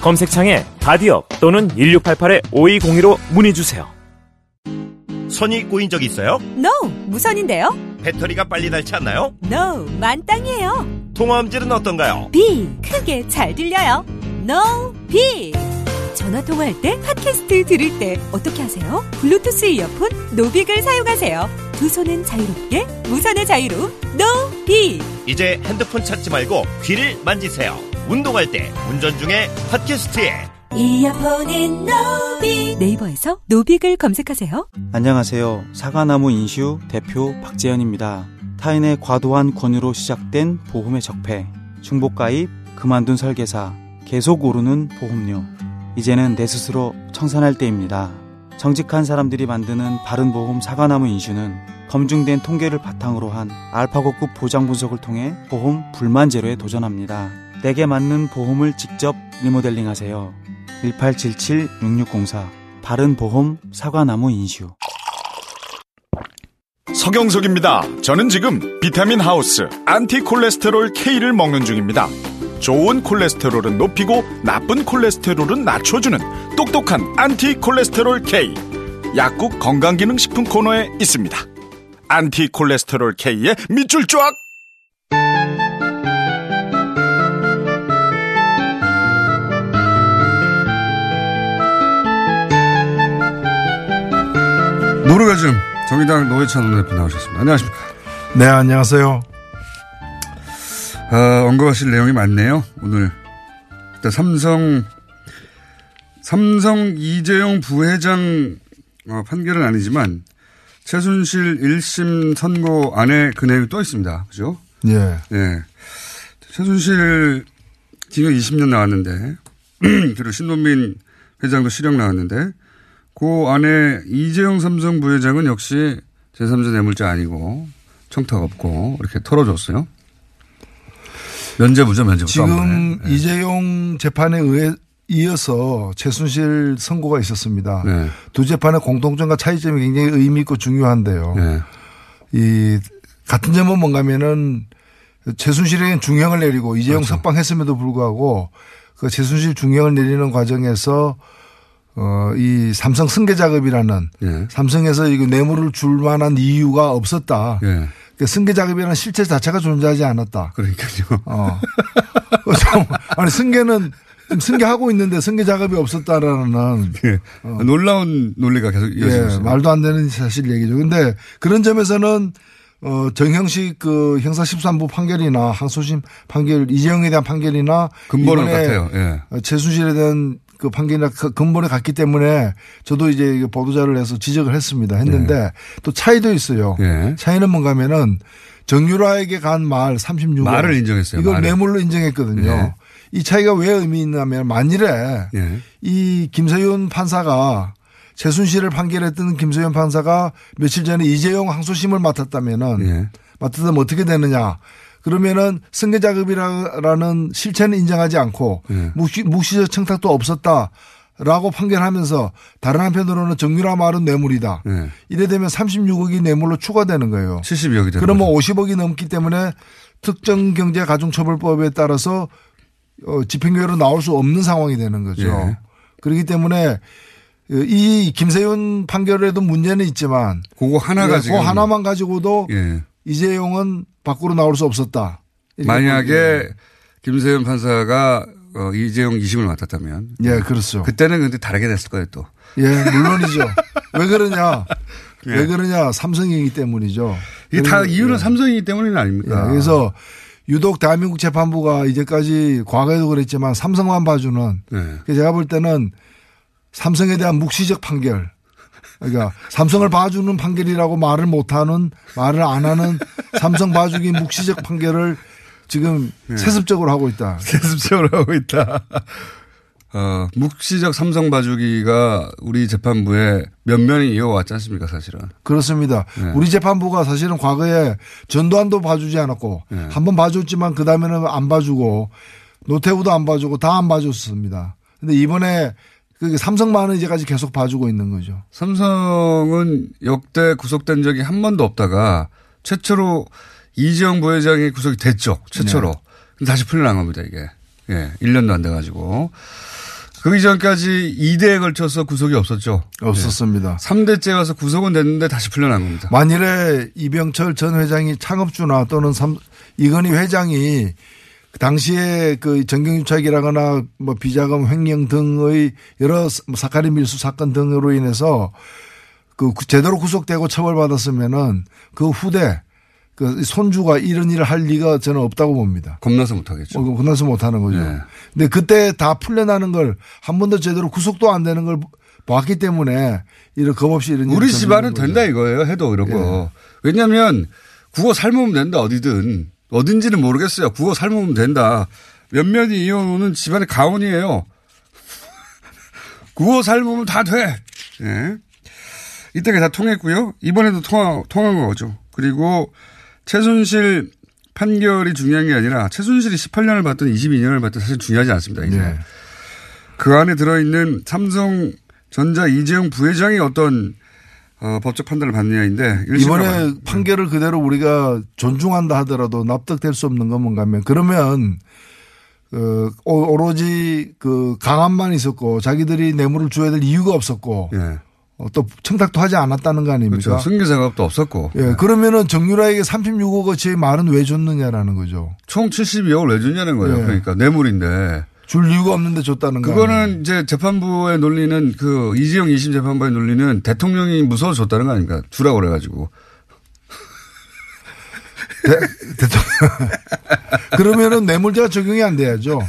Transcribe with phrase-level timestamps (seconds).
[0.00, 3.86] 검색창에 바디업 또는 1688-5202로 문의주세요
[5.28, 6.38] 손이 꼬인 적 있어요?
[6.56, 6.70] No,
[7.06, 7.76] 무선인데요?
[8.02, 9.32] 배터리가 빨리 닳지 않나요?
[9.44, 10.86] No, 만땅이에요.
[11.14, 12.30] 통화음질은 어떤가요?
[12.32, 14.04] Big, 크게 잘 들려요.
[14.42, 15.52] 노빅.
[16.14, 19.04] 전화 통화할 때 팟캐스트 들을 때 어떻게 하세요?
[19.20, 21.48] 블루투스 이어폰 노빅을 사용하세요.
[21.74, 23.76] 두 손은 자유롭게 무선의 자유로
[24.18, 25.00] No, B.
[25.26, 27.78] 이제 핸드폰 찾지 말고 귀를 만지세요.
[28.10, 30.32] 운동할 때, 운전 중에 팟캐스트에
[30.74, 32.78] 이어폰인 노빅.
[32.80, 34.66] 네이버에서 노빅을 검색하세요.
[34.92, 35.64] 안녕하세요.
[35.72, 38.26] 사과나무 인슈 대표 박재현입니다.
[38.58, 41.46] 타인의 과도한 권유로 시작된 보험의 적폐,
[41.82, 43.72] 중복가입, 그만둔 설계사,
[44.06, 45.44] 계속 오르는 보험료.
[45.94, 48.10] 이제는 내 스스로 청산할 때입니다.
[48.56, 55.82] 정직한 사람들이 만드는 바른보험 사과나무 인슈는 검증된 통계를 바탕으로 한 알파고급 보장 분석을 통해 보험
[55.92, 57.30] 불만 제로에 도전합니다.
[57.64, 60.32] 내게 맞는 보험을 직접 리모델링 하세요.
[60.84, 62.46] 1877-6604
[62.82, 64.70] 바른보험 사과나무 인슈
[66.94, 67.82] 서경석입니다.
[68.02, 72.06] 저는 지금 비타민 하우스 안티콜레스테롤 K를 먹는 중입니다.
[72.60, 76.18] 좋은 콜레스테롤은 높이고 나쁜 콜레스테롤은 낮춰주는
[76.56, 78.54] 똑똑한 안티콜레스테롤 K.
[79.16, 81.50] 약국 건강기능식품 코너에 있습니다.
[82.12, 84.18] 안티 콜레스테롤 K의 밑줄 쫙!
[95.06, 95.52] 노르가즘
[95.88, 97.40] 정의당 노회찬 원내대표 나오셨습니다.
[97.42, 97.78] 안녕하십니까.
[98.34, 99.22] 네, 안녕하세요.
[101.12, 101.16] 어,
[101.46, 102.64] 언급하실 내용이 많네요.
[102.82, 103.12] 오늘
[103.94, 104.84] 일단 삼성
[106.22, 108.56] 삼성 이재용 부회장
[109.08, 110.24] 어, 판결은 아니지만
[110.90, 114.26] 최순실 1심 선고 안에 그 내용이 또 있습니다.
[114.28, 114.58] 그죠?
[114.88, 115.18] 예.
[115.30, 115.62] 예.
[116.50, 117.44] 최순실
[118.08, 119.36] 징역 20년 나왔는데
[119.78, 120.96] 그리고 신동민
[121.44, 122.50] 회장도 실형 나왔는데
[123.14, 126.00] 그 안에 이재용 삼성 부회장은 역시
[126.36, 127.68] 제3자 뇌물자 아니고
[128.08, 129.86] 청탁 없고 이렇게 털어줬어요.
[131.60, 132.28] 면제부죠, 면제부.
[132.28, 133.14] 지금 네.
[133.14, 134.72] 이재용 재판에 의해
[135.10, 137.82] 이어서 최순실 선고가 있었습니다.
[137.84, 138.08] 네.
[138.32, 141.34] 두 재판의 공통점과 차이점이 굉장히 의미 있고 중요한데요.
[141.36, 141.60] 네.
[142.32, 142.78] 이
[143.26, 144.66] 같은 점은 뭔가면은
[145.36, 147.16] 최순실에겐 중형을 내리고 이재용 그렇죠.
[147.16, 148.50] 석방했음에도 불구하고
[148.96, 151.16] 그 최순실 중형을 내리는 과정에서
[151.96, 154.46] 어, 이 삼성 승계 작업이라는 예.
[154.48, 157.58] 삼성에서 이거 뇌물을 줄 만한 이유가 없었다.
[157.64, 157.88] 예.
[158.16, 160.52] 그 승계 작업이라는 실체 자체가 존재하지 않았다.
[160.54, 161.20] 그러니까요.
[161.24, 161.60] 어.
[162.46, 162.84] 어, 참,
[163.16, 163.90] 아니 승계는
[164.38, 167.18] 승계하고 있는데 승계 작업이 없었다라는 예.
[167.64, 170.76] 놀라운 논리가 계속 예, 이어지고 말도 안 되는 사실 얘기죠.
[170.76, 172.32] 근데 그런 점에서는
[172.82, 178.90] 어, 정형식 그 형사 13부 판결이나 항소심 판결 이재용에 대한 판결이나 근본은 같아요.
[178.94, 179.20] 예.
[179.30, 182.52] 어, 최순실에 대한 그 판결이나 그 근본에 갔기 때문에
[182.84, 184.96] 저도 이제 보도자를 내서 지적을 했습니다.
[184.96, 185.50] 했는데
[185.82, 186.76] 또 차이도 있어요.
[186.80, 187.14] 예.
[187.18, 188.18] 차이는 뭔가 하면은
[188.66, 190.42] 정유라에게 간 말 36억.
[190.44, 191.48] 말을 인정했어요, 이걸 말을.
[191.48, 192.74] 뇌물로 인정했거든요.
[193.14, 193.18] 예.
[193.18, 195.58] 이 차이가 왜 의미 있냐면 만일에 예.
[195.80, 197.74] 이 김세윤 판사가
[198.14, 203.08] 최순실을 판결했던 김세윤 판사가 며칠 전에 이재용 항소심을 맡았다면은 예.
[203.38, 204.58] 맡았다면 어떻게 되느냐.
[205.02, 208.92] 그러면은 승계 작업이라는 실체는 인정하지 않고 예.
[208.94, 210.70] 묵시, 묵시적 청탁도 없었다
[211.18, 214.62] 라고 판결하면서 다른 한편으로는 정유라 말은 뇌물이다.
[214.66, 214.90] 예.
[215.08, 217.40] 이래 되면 36억이 뇌물로 추가되는 거예요.
[217.42, 218.54] 70여기 되는 그러면 거죠.
[218.54, 219.52] 50억이 넘기 때문에
[220.02, 222.28] 특정 경제 가중처벌법에 따라서
[223.06, 225.28] 어, 집행유예로 나올 수 없는 상황이 되는 거죠.
[225.28, 225.58] 예.
[226.00, 226.78] 그렇기 때문에
[227.50, 232.82] 이 김세윤 판결에도 문제는 있지만 그거 하나가 예, 그 하나만 가지고도 예.
[233.04, 235.22] 이재용은 밖으로 나올 수 없었다.
[235.58, 236.48] 만약에
[237.02, 240.82] 김세현 판사가 어, 이재용 2심을 맡았다면 예, 그렇죠.
[240.82, 242.24] 그때는 근데 다르게 됐을 거예요 또.
[242.58, 243.40] 예, 물론이죠.
[243.98, 244.64] 왜 그러냐?
[245.26, 245.32] 예.
[245.32, 245.92] 왜 그러냐?
[245.92, 247.16] 삼성이기 때문이죠.
[247.52, 248.18] 이게 다 그리고, 이유는 예.
[248.18, 249.44] 삼성이기 때문이 아닙니까?
[249.46, 249.92] 예, 그래서
[250.50, 254.76] 유독 대한민국 재판부가 이제까지 과거에도 그랬지만 삼성만 봐주는 예.
[255.04, 255.92] 그래서 제가 볼 때는
[256.72, 258.30] 삼성에 대한 묵시적 판결.
[258.98, 262.98] 그러니까 삼성을 봐주는 판결이라고 말을 못하는 말을 안 하는
[263.40, 265.16] 삼성 봐주기 묵시적 판결을
[265.68, 267.38] 지금 세습적으로 하고 있다.
[267.38, 268.82] 세습적으로 하고 있다.
[269.92, 275.20] 어, 묵시적 삼성 봐주기가 우리 재판부에 면면이 이어왔지 않습니까, 사실은.
[275.42, 276.04] 그렇습니다.
[276.16, 276.30] 네.
[276.34, 277.96] 우리 재판부가 사실은 과거에
[278.28, 279.88] 전두환도 봐주지 않았고 네.
[279.90, 282.10] 한번 봐줬지만 그 다음에는 안 봐주고
[282.66, 284.76] 노태우도 안 봐주고 다 안 봐줬습니다.
[285.00, 285.74] 근데 이번에
[286.20, 288.42] 그 삼성만은 이제까지 계속 봐주고 있는 거죠.
[288.52, 292.28] 삼성은 역대 구속된 적이 한 번도 없다가
[292.62, 293.26] 최초로
[293.76, 295.38] 이재용 부회장이 구속이 됐죠.
[295.50, 295.94] 최초로.
[296.36, 297.48] 근데 다시 풀려난 겁니다, 이게.
[297.88, 299.30] 예, 1년도 안 돼가지고.
[300.22, 302.82] 그 이전까지 2대에 걸쳐서 구속이 없었죠.
[303.00, 303.78] 없었습니다.
[303.80, 306.08] 3대째 와서 구속은 됐는데 다시 풀려난 겁니다.
[306.12, 309.36] 만일에 이병철 전 회장이 창업주나 또는 삼,
[309.78, 310.88] 이건희 회장이
[311.52, 318.52] 그 당시에 그 정경유착이라거나 뭐 비자금 횡령 등의 여러 뭐 사카린 밀수 사건 등으로 인해서
[319.36, 321.64] 그 구- 제대로 구속되고 처벌받았으면은
[321.94, 322.62] 그 후대
[323.20, 325.98] 그 손주가 이런 일을 할 리가 저는 없다고 봅니다.
[326.00, 326.80] 겁나서 못하겠죠.
[326.80, 327.78] 어, 그나서 못하는 거죠.
[327.78, 327.98] 네.
[328.32, 331.78] 근데 그때 다 풀려나는 걸 한 번도 제대로 구속도 안 되는 걸
[332.24, 333.22] 봤기 때문에
[333.56, 335.22] 이런 겁 없이 이런 우리 집안은 된다.
[335.24, 335.66] 이거예요.
[335.66, 336.50] 해도 이런 거.
[336.82, 337.46] 왜냐하면
[337.90, 340.70] 국어 삶으면 된다 어디든 어딘지는 모르겠어요.
[340.70, 341.88] 국어 삶으면 된다.
[342.32, 344.46] 몇몇이 이혼은 집안의 가훈이에요.
[346.32, 347.56] 국어 삶으면 다 돼.
[348.00, 348.36] 예.
[349.34, 350.32] 이때가 다 통했고요.
[350.40, 351.98] 이번에도 통화, 통한 거죠.
[352.12, 352.72] 그리고
[353.30, 354.10] 최순실
[354.54, 358.66] 판결이 중요한 게 아니라 최순실이 18년을 받든 22년을 받든 사실 중요하지 않습니다.
[358.66, 358.76] 이제.
[358.76, 358.98] 네.
[359.98, 363.94] 그 안에 들어있는 삼성전자 이재용 부회장이 어떤
[364.58, 366.74] 어, 법적 판단을 받느냐인데 이번에 봐요.
[366.84, 371.60] 판결을 그대로 우리가 존중한다 하더라도 납득될 수 없는 건 뭔가 하면 그러면
[372.50, 378.00] 그 오- 오로지 그 강압만 있었고 자기들이 뇌물을 줘야 될 이유가 없었고 예.
[378.40, 380.22] 어, 또 청탁도 하지 않았다는 거 아닙니까?
[380.22, 380.42] 그렇죠.
[380.42, 385.36] 승계 작업도 없었고 예, 그러면은 정유라에게 36억 어치의 말은 왜 줬느냐라는 거죠.
[385.46, 387.00] 총 72억을 왜 줬냐는 거예요.
[387.00, 387.02] 예.
[387.02, 389.70] 그러니까 뇌물인데 줄 이유가 없는데 줬다는 거.
[389.70, 389.86] 아니에요?
[389.86, 395.20] 그거는 이제 재판부의 논리는 그 이재용 2심 재판부의 논리는 대통령이 무서워 줬다는 거 아닙니까?
[395.28, 396.08] 주라고 그래가지고
[400.76, 402.60] 그러면은 뇌물죄가 적용이 안 돼야죠.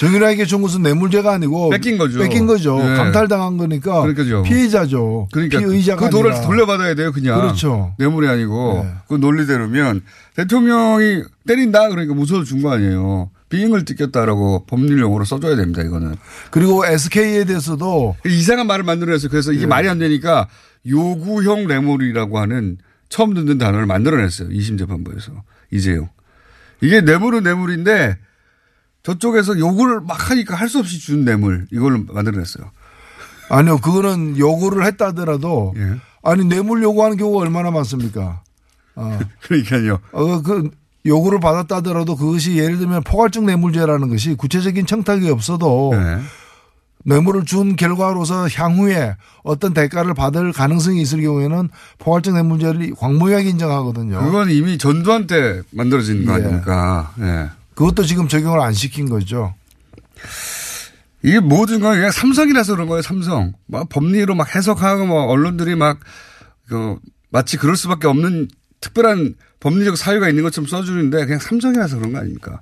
[0.00, 2.18] 정유라에게 준 것은 뇌물죄가 아니고 뺏긴 거죠.
[2.20, 2.78] 뺏긴 거죠.
[2.78, 2.96] 네.
[2.96, 4.42] 강탈당한 거니까 그러니까요.
[4.44, 5.28] 피해자죠.
[5.30, 6.40] 그러니까 피의자가 그 돈을.
[6.40, 7.38] 돌려받아야 돼요, 그냥.
[7.38, 7.94] 그렇죠.
[7.98, 8.92] 뇌물이 아니고 네.
[9.08, 10.00] 그 논리대로면
[10.36, 13.30] 대통령이 때린다 그러니까 무서워 준 거 아니에요.
[13.50, 16.14] 비행을 뜯겼다라고 법률 용어로 써줘야 됩니다, 이거는.
[16.50, 19.28] 그리고 SK에 대해서도 이상한 말을 만들어냈어요.
[19.28, 19.58] 그래서 네.
[19.58, 20.48] 이게 말이 안 되니까
[20.88, 22.78] 요구형 뇌물이라고 하는
[23.10, 24.48] 처음 듣는 단어를 만들어냈어요.
[24.48, 25.32] 2심 재판부에서.
[25.72, 26.08] 이재용.
[26.80, 28.16] 이게 뇌물은 뇌물인데
[29.02, 32.70] 저쪽에서 요구를 막 하니까 할 수 없이 준 뇌물 이걸 만들어냈어요.
[33.48, 35.96] 아니요, 그거는 요구를 했다 하더라도 예.
[36.22, 38.42] 아니 뇌물 요구하는 경우가 얼마나 많습니까?
[38.94, 39.98] 어, 그러니까요.
[40.12, 40.70] 어, 그
[41.06, 46.18] 요구를 받았다 하더라도 그것이 예를 들면 포괄적 뇌물죄라는 것이 구체적인 청탁이 없어도 네.
[47.06, 54.20] 뇌물을 준 결과로서 향후에 어떤 대가를 받을 가능성이 있을 경우에는 포괄적 뇌물죄를 광범위하게 인정하거든요.
[54.22, 56.36] 그건 이미 전두환 때 만들어진 거 예.
[56.36, 57.12] 아닙니까?
[57.20, 57.48] 예.
[57.80, 59.54] 그것도 지금 적용을 안 시킨 거죠.
[61.22, 63.54] 이게 모든 건 그냥 삼성이라서 그런 거예요, 삼성.
[63.64, 65.98] 막 법리로 막 해석하고 뭐 언론들이 막,
[66.68, 66.98] 그,
[67.30, 68.48] 마치 그럴 수밖에 없는
[68.82, 72.60] 특별한 법리적 사유가 있는 것처럼 써주는데 그냥 삼성이라서 그런 거 아닙니까?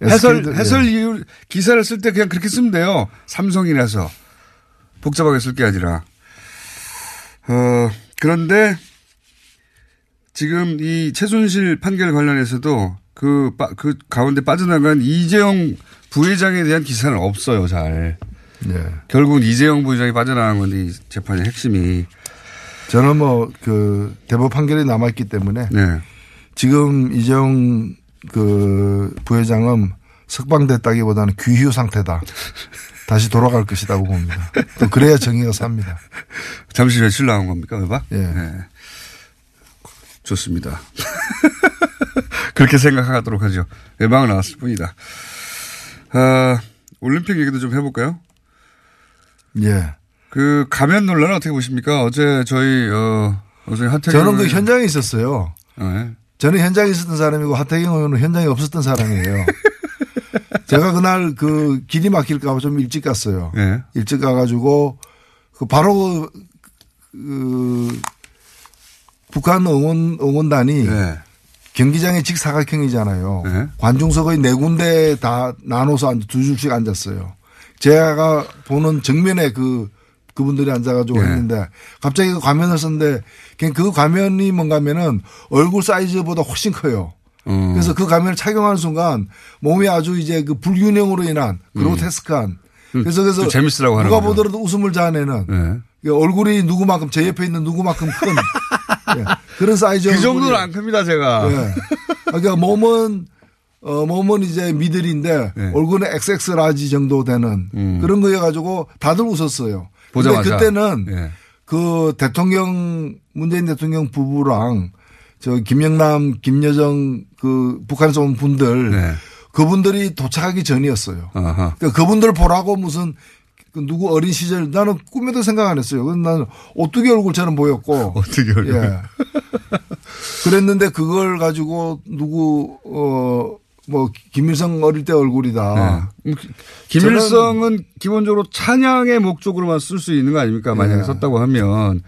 [0.00, 0.60] 해설, SK 도, 예.
[0.60, 3.08] 해설 이유, 기사를 쓸 때 그냥 그렇게 쓰면 돼요.
[3.26, 4.08] 삼성이라서.
[5.00, 6.04] 복잡하게 쓸 게 아니라.
[7.48, 7.90] 어,
[8.20, 8.78] 그런데
[10.34, 15.76] 지금 이 최순실 판결 관련해서도 그, 빠- 그 가운데 빠져나간 이재용
[16.10, 18.16] 부회장에 대한 기사는 없어요, 잘.
[18.66, 18.74] 네.
[19.06, 22.04] 결국은 이재용 부회장이 빠져나간 건데 이 재판의 핵심이.
[22.88, 26.00] 저는 뭐 그 대법 판결이 남아있기 때문에 네.
[26.56, 27.94] 지금 이정
[28.32, 29.92] 그 부회장은
[30.26, 32.22] 석방됐다기보다는 귀휴 상태다.
[33.06, 34.50] 다시 돌아갈 것이라고 봅니다.
[34.80, 35.96] 또 그래야 정의가 삽니다.
[36.72, 38.04] 잠시 며칠 나온 겁니까, 외박?
[38.10, 38.16] 예.
[38.16, 38.52] 네.
[40.24, 40.80] 좋습니다.
[42.54, 43.64] 그렇게 생각하도록 하죠.
[43.98, 44.94] 외박은 나왔을 뿐이다.
[46.12, 46.60] 아,
[47.00, 48.18] 올림픽 얘기도 좀 해볼까요?
[49.62, 49.94] 예.
[50.30, 52.02] 그 가면 논란은 어떻게 보십니까?
[52.04, 55.52] 어제 저희 어 어제 하태경 저는 그 현장에 있었어요.
[55.76, 56.12] 네.
[56.38, 59.44] 저는 현장에 있었던 사람이고 하태경 의원은 현장에 없었던 사람이에요.
[60.66, 63.52] 제가 그날 그 길이 막힐까 봐 좀 일찍 갔어요.
[63.54, 63.82] 네.
[63.94, 64.98] 일찍 가가지고
[65.54, 66.40] 그 바로 그,
[67.12, 68.00] 그
[69.32, 71.18] 북한 응원 응원단이 네.
[71.74, 73.42] 경기장의 직사각형이잖아요.
[73.46, 73.66] 네.
[73.78, 77.32] 관중석의 네 군데 다 나눠서 앉- 두 줄씩 앉았어요.
[77.80, 79.88] 제가 보는 정면에 그
[80.34, 81.26] 그분들이 앉아가지고 네.
[81.26, 81.66] 했는데
[82.00, 83.20] 갑자기 그 가면을 썼는데
[83.58, 85.20] 그냥 그 가면이 뭔가 하면은
[85.50, 87.12] 얼굴 사이즈보다 훨씬 커요.
[87.44, 87.70] 어.
[87.74, 89.28] 그래서 그 가면을 착용하는 순간
[89.60, 91.80] 몸이 아주 이제 그 불균형으로 인한 음.
[91.82, 92.58] 그로테스크한
[92.92, 94.20] 그래서 그래서 좀 재밌으라고 누가.
[94.20, 95.56] 보더라도 웃음을 자아내는 네.
[95.56, 98.34] 그 얼굴이 누구만큼 제 옆에 있는 누구만큼 큰
[99.18, 99.24] 예,
[99.58, 101.50] 그런 사이즈 그 정도는 안 큽니다, 제가.
[101.50, 101.74] 예.
[102.26, 103.26] 그러니까 몸은
[103.82, 105.72] 어 몸은 이제 middle인데 네.
[105.74, 107.98] 얼굴은 XX large 정도 되는 음.
[108.00, 109.88] 그런 거여 가지고 다들 웃었어요.
[110.12, 110.56] 근데 보자마자.
[110.56, 111.30] 그때는 예.
[111.64, 114.92] 그 대통령 문재인 대통령 부부랑
[115.40, 119.12] 저 김영남 김여정 그 북한에서 온 분들 네.
[119.52, 121.30] 그분들이 도착하기 전이었어요.
[121.32, 123.16] 그러니까 그분들 보라고 무슨 그
[123.74, 126.14] 누구 어린 시절 나는 꿈에도 생각 안 했어요.
[126.16, 128.74] 나는 오뚜기 얼굴처럼 보였고 어떻게 얼굴.
[128.74, 128.98] 예.
[130.44, 136.10] 그랬는데 그걸 가지고 누구 어 뭐 김일성 어릴 때 얼굴이다.
[136.24, 136.34] 네.
[136.88, 140.74] 김일성은 기본적으로 찬양의 목적으로만 쓸 수 있는 거 아닙니까?
[140.74, 141.04] 만약에 예.
[141.04, 142.02] 썼다고 하면.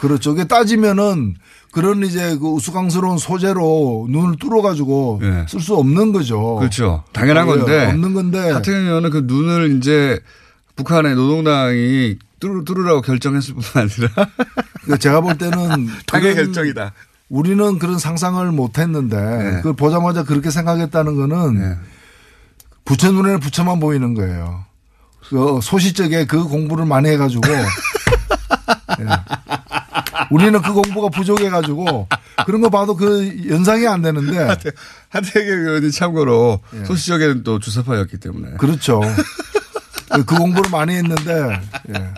[0.00, 0.34] 그렇죠.
[0.34, 1.36] 그게 따지면은
[1.70, 5.46] 그런 이제 그 우스꽝스러운 소재로 눈을 뚫어가지고 예.
[5.48, 6.56] 쓸수 없는 거죠.
[6.56, 7.04] 그렇죠.
[7.12, 7.86] 당연한 예, 건데.
[7.86, 8.50] 없는 건데.
[8.50, 10.18] 하태경 의원은 그 눈을 이제
[10.76, 14.08] 북한의 노동당이 뚫, 뚫으라고 결정했을 뿐만 아니라.
[14.82, 16.92] 그러니까 제가 볼 때는 당의 결정이다.
[17.28, 19.56] 우리는 그런 상상을 못 했는데 네.
[19.56, 21.76] 그걸 보자마자 그렇게 생각했다는 거는 네.
[22.84, 24.64] 부처 눈에는 부처만 보이는 거예요.
[25.28, 27.64] 그 소시적에 그 공부를 많이 해가지고 예.
[30.30, 32.08] 우리는 그 공부가 부족해가지고
[32.44, 34.38] 그런 거 봐도 그 연상이 안 되는데
[35.08, 38.56] 하태경 의원이 참고로 소시적에는 또 주사파였기 때문에.
[38.58, 39.00] 그렇죠.
[40.12, 42.14] 그 공부를 많이 했는데 예.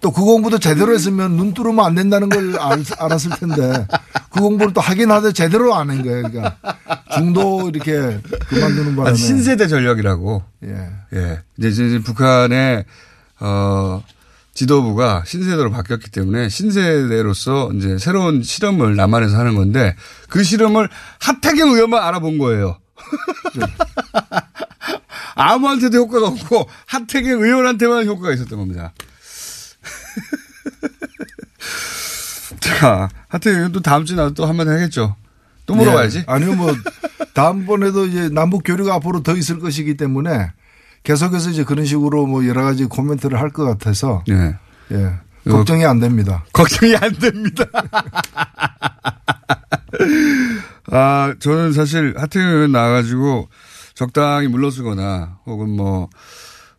[0.00, 3.86] 또그 공부도 제대로 했으면 눈 뚫으면 안 된다는 걸 알, 알았을 텐데
[4.30, 6.22] 그 공부를 또 하긴 하되 제대로 안 한 거예요.
[6.28, 6.56] 그러니까
[7.14, 10.42] 중도 이렇게 그만두는 바람에 신세대 전략이라고.
[10.64, 10.90] 예.
[11.14, 11.40] 예.
[11.58, 12.84] 이제, 이제 북한의,
[13.40, 14.02] 어,
[14.52, 19.94] 지도부가 신세대로 바뀌었기 때문에 신세대로서 이제 새로운 실험을 남한에서 하는 건데
[20.28, 20.88] 그 실험을
[21.20, 22.78] 하태경 의원만 알아본 거예요.
[25.36, 28.92] 아무한테도 효과가 없고 하태경 의원한테만 효과가 있었던 겁니다.
[32.60, 35.16] 자, 하태경 의원 또 다음 주에 나도 또 한마디 하겠죠.
[35.66, 36.18] 또 물어봐야지.
[36.18, 36.24] 예.
[36.26, 36.72] 아니요, 뭐,
[37.34, 40.52] 다음번에도 이제 남북 교류가 앞으로 더 있을 것이기 때문에
[41.02, 44.56] 계속해서 이제 그런 식으로 뭐 여러 가지 코멘트를 할 것 같아서 예.
[44.92, 45.12] 예.
[45.48, 46.44] 걱정이 안 됩니다.
[46.52, 47.64] 걱정이 안 됩니다.
[50.90, 53.48] 아, 저는 사실 하태경 의원 나와가지고
[53.96, 56.08] 적당히 물러서거나 혹은 뭐,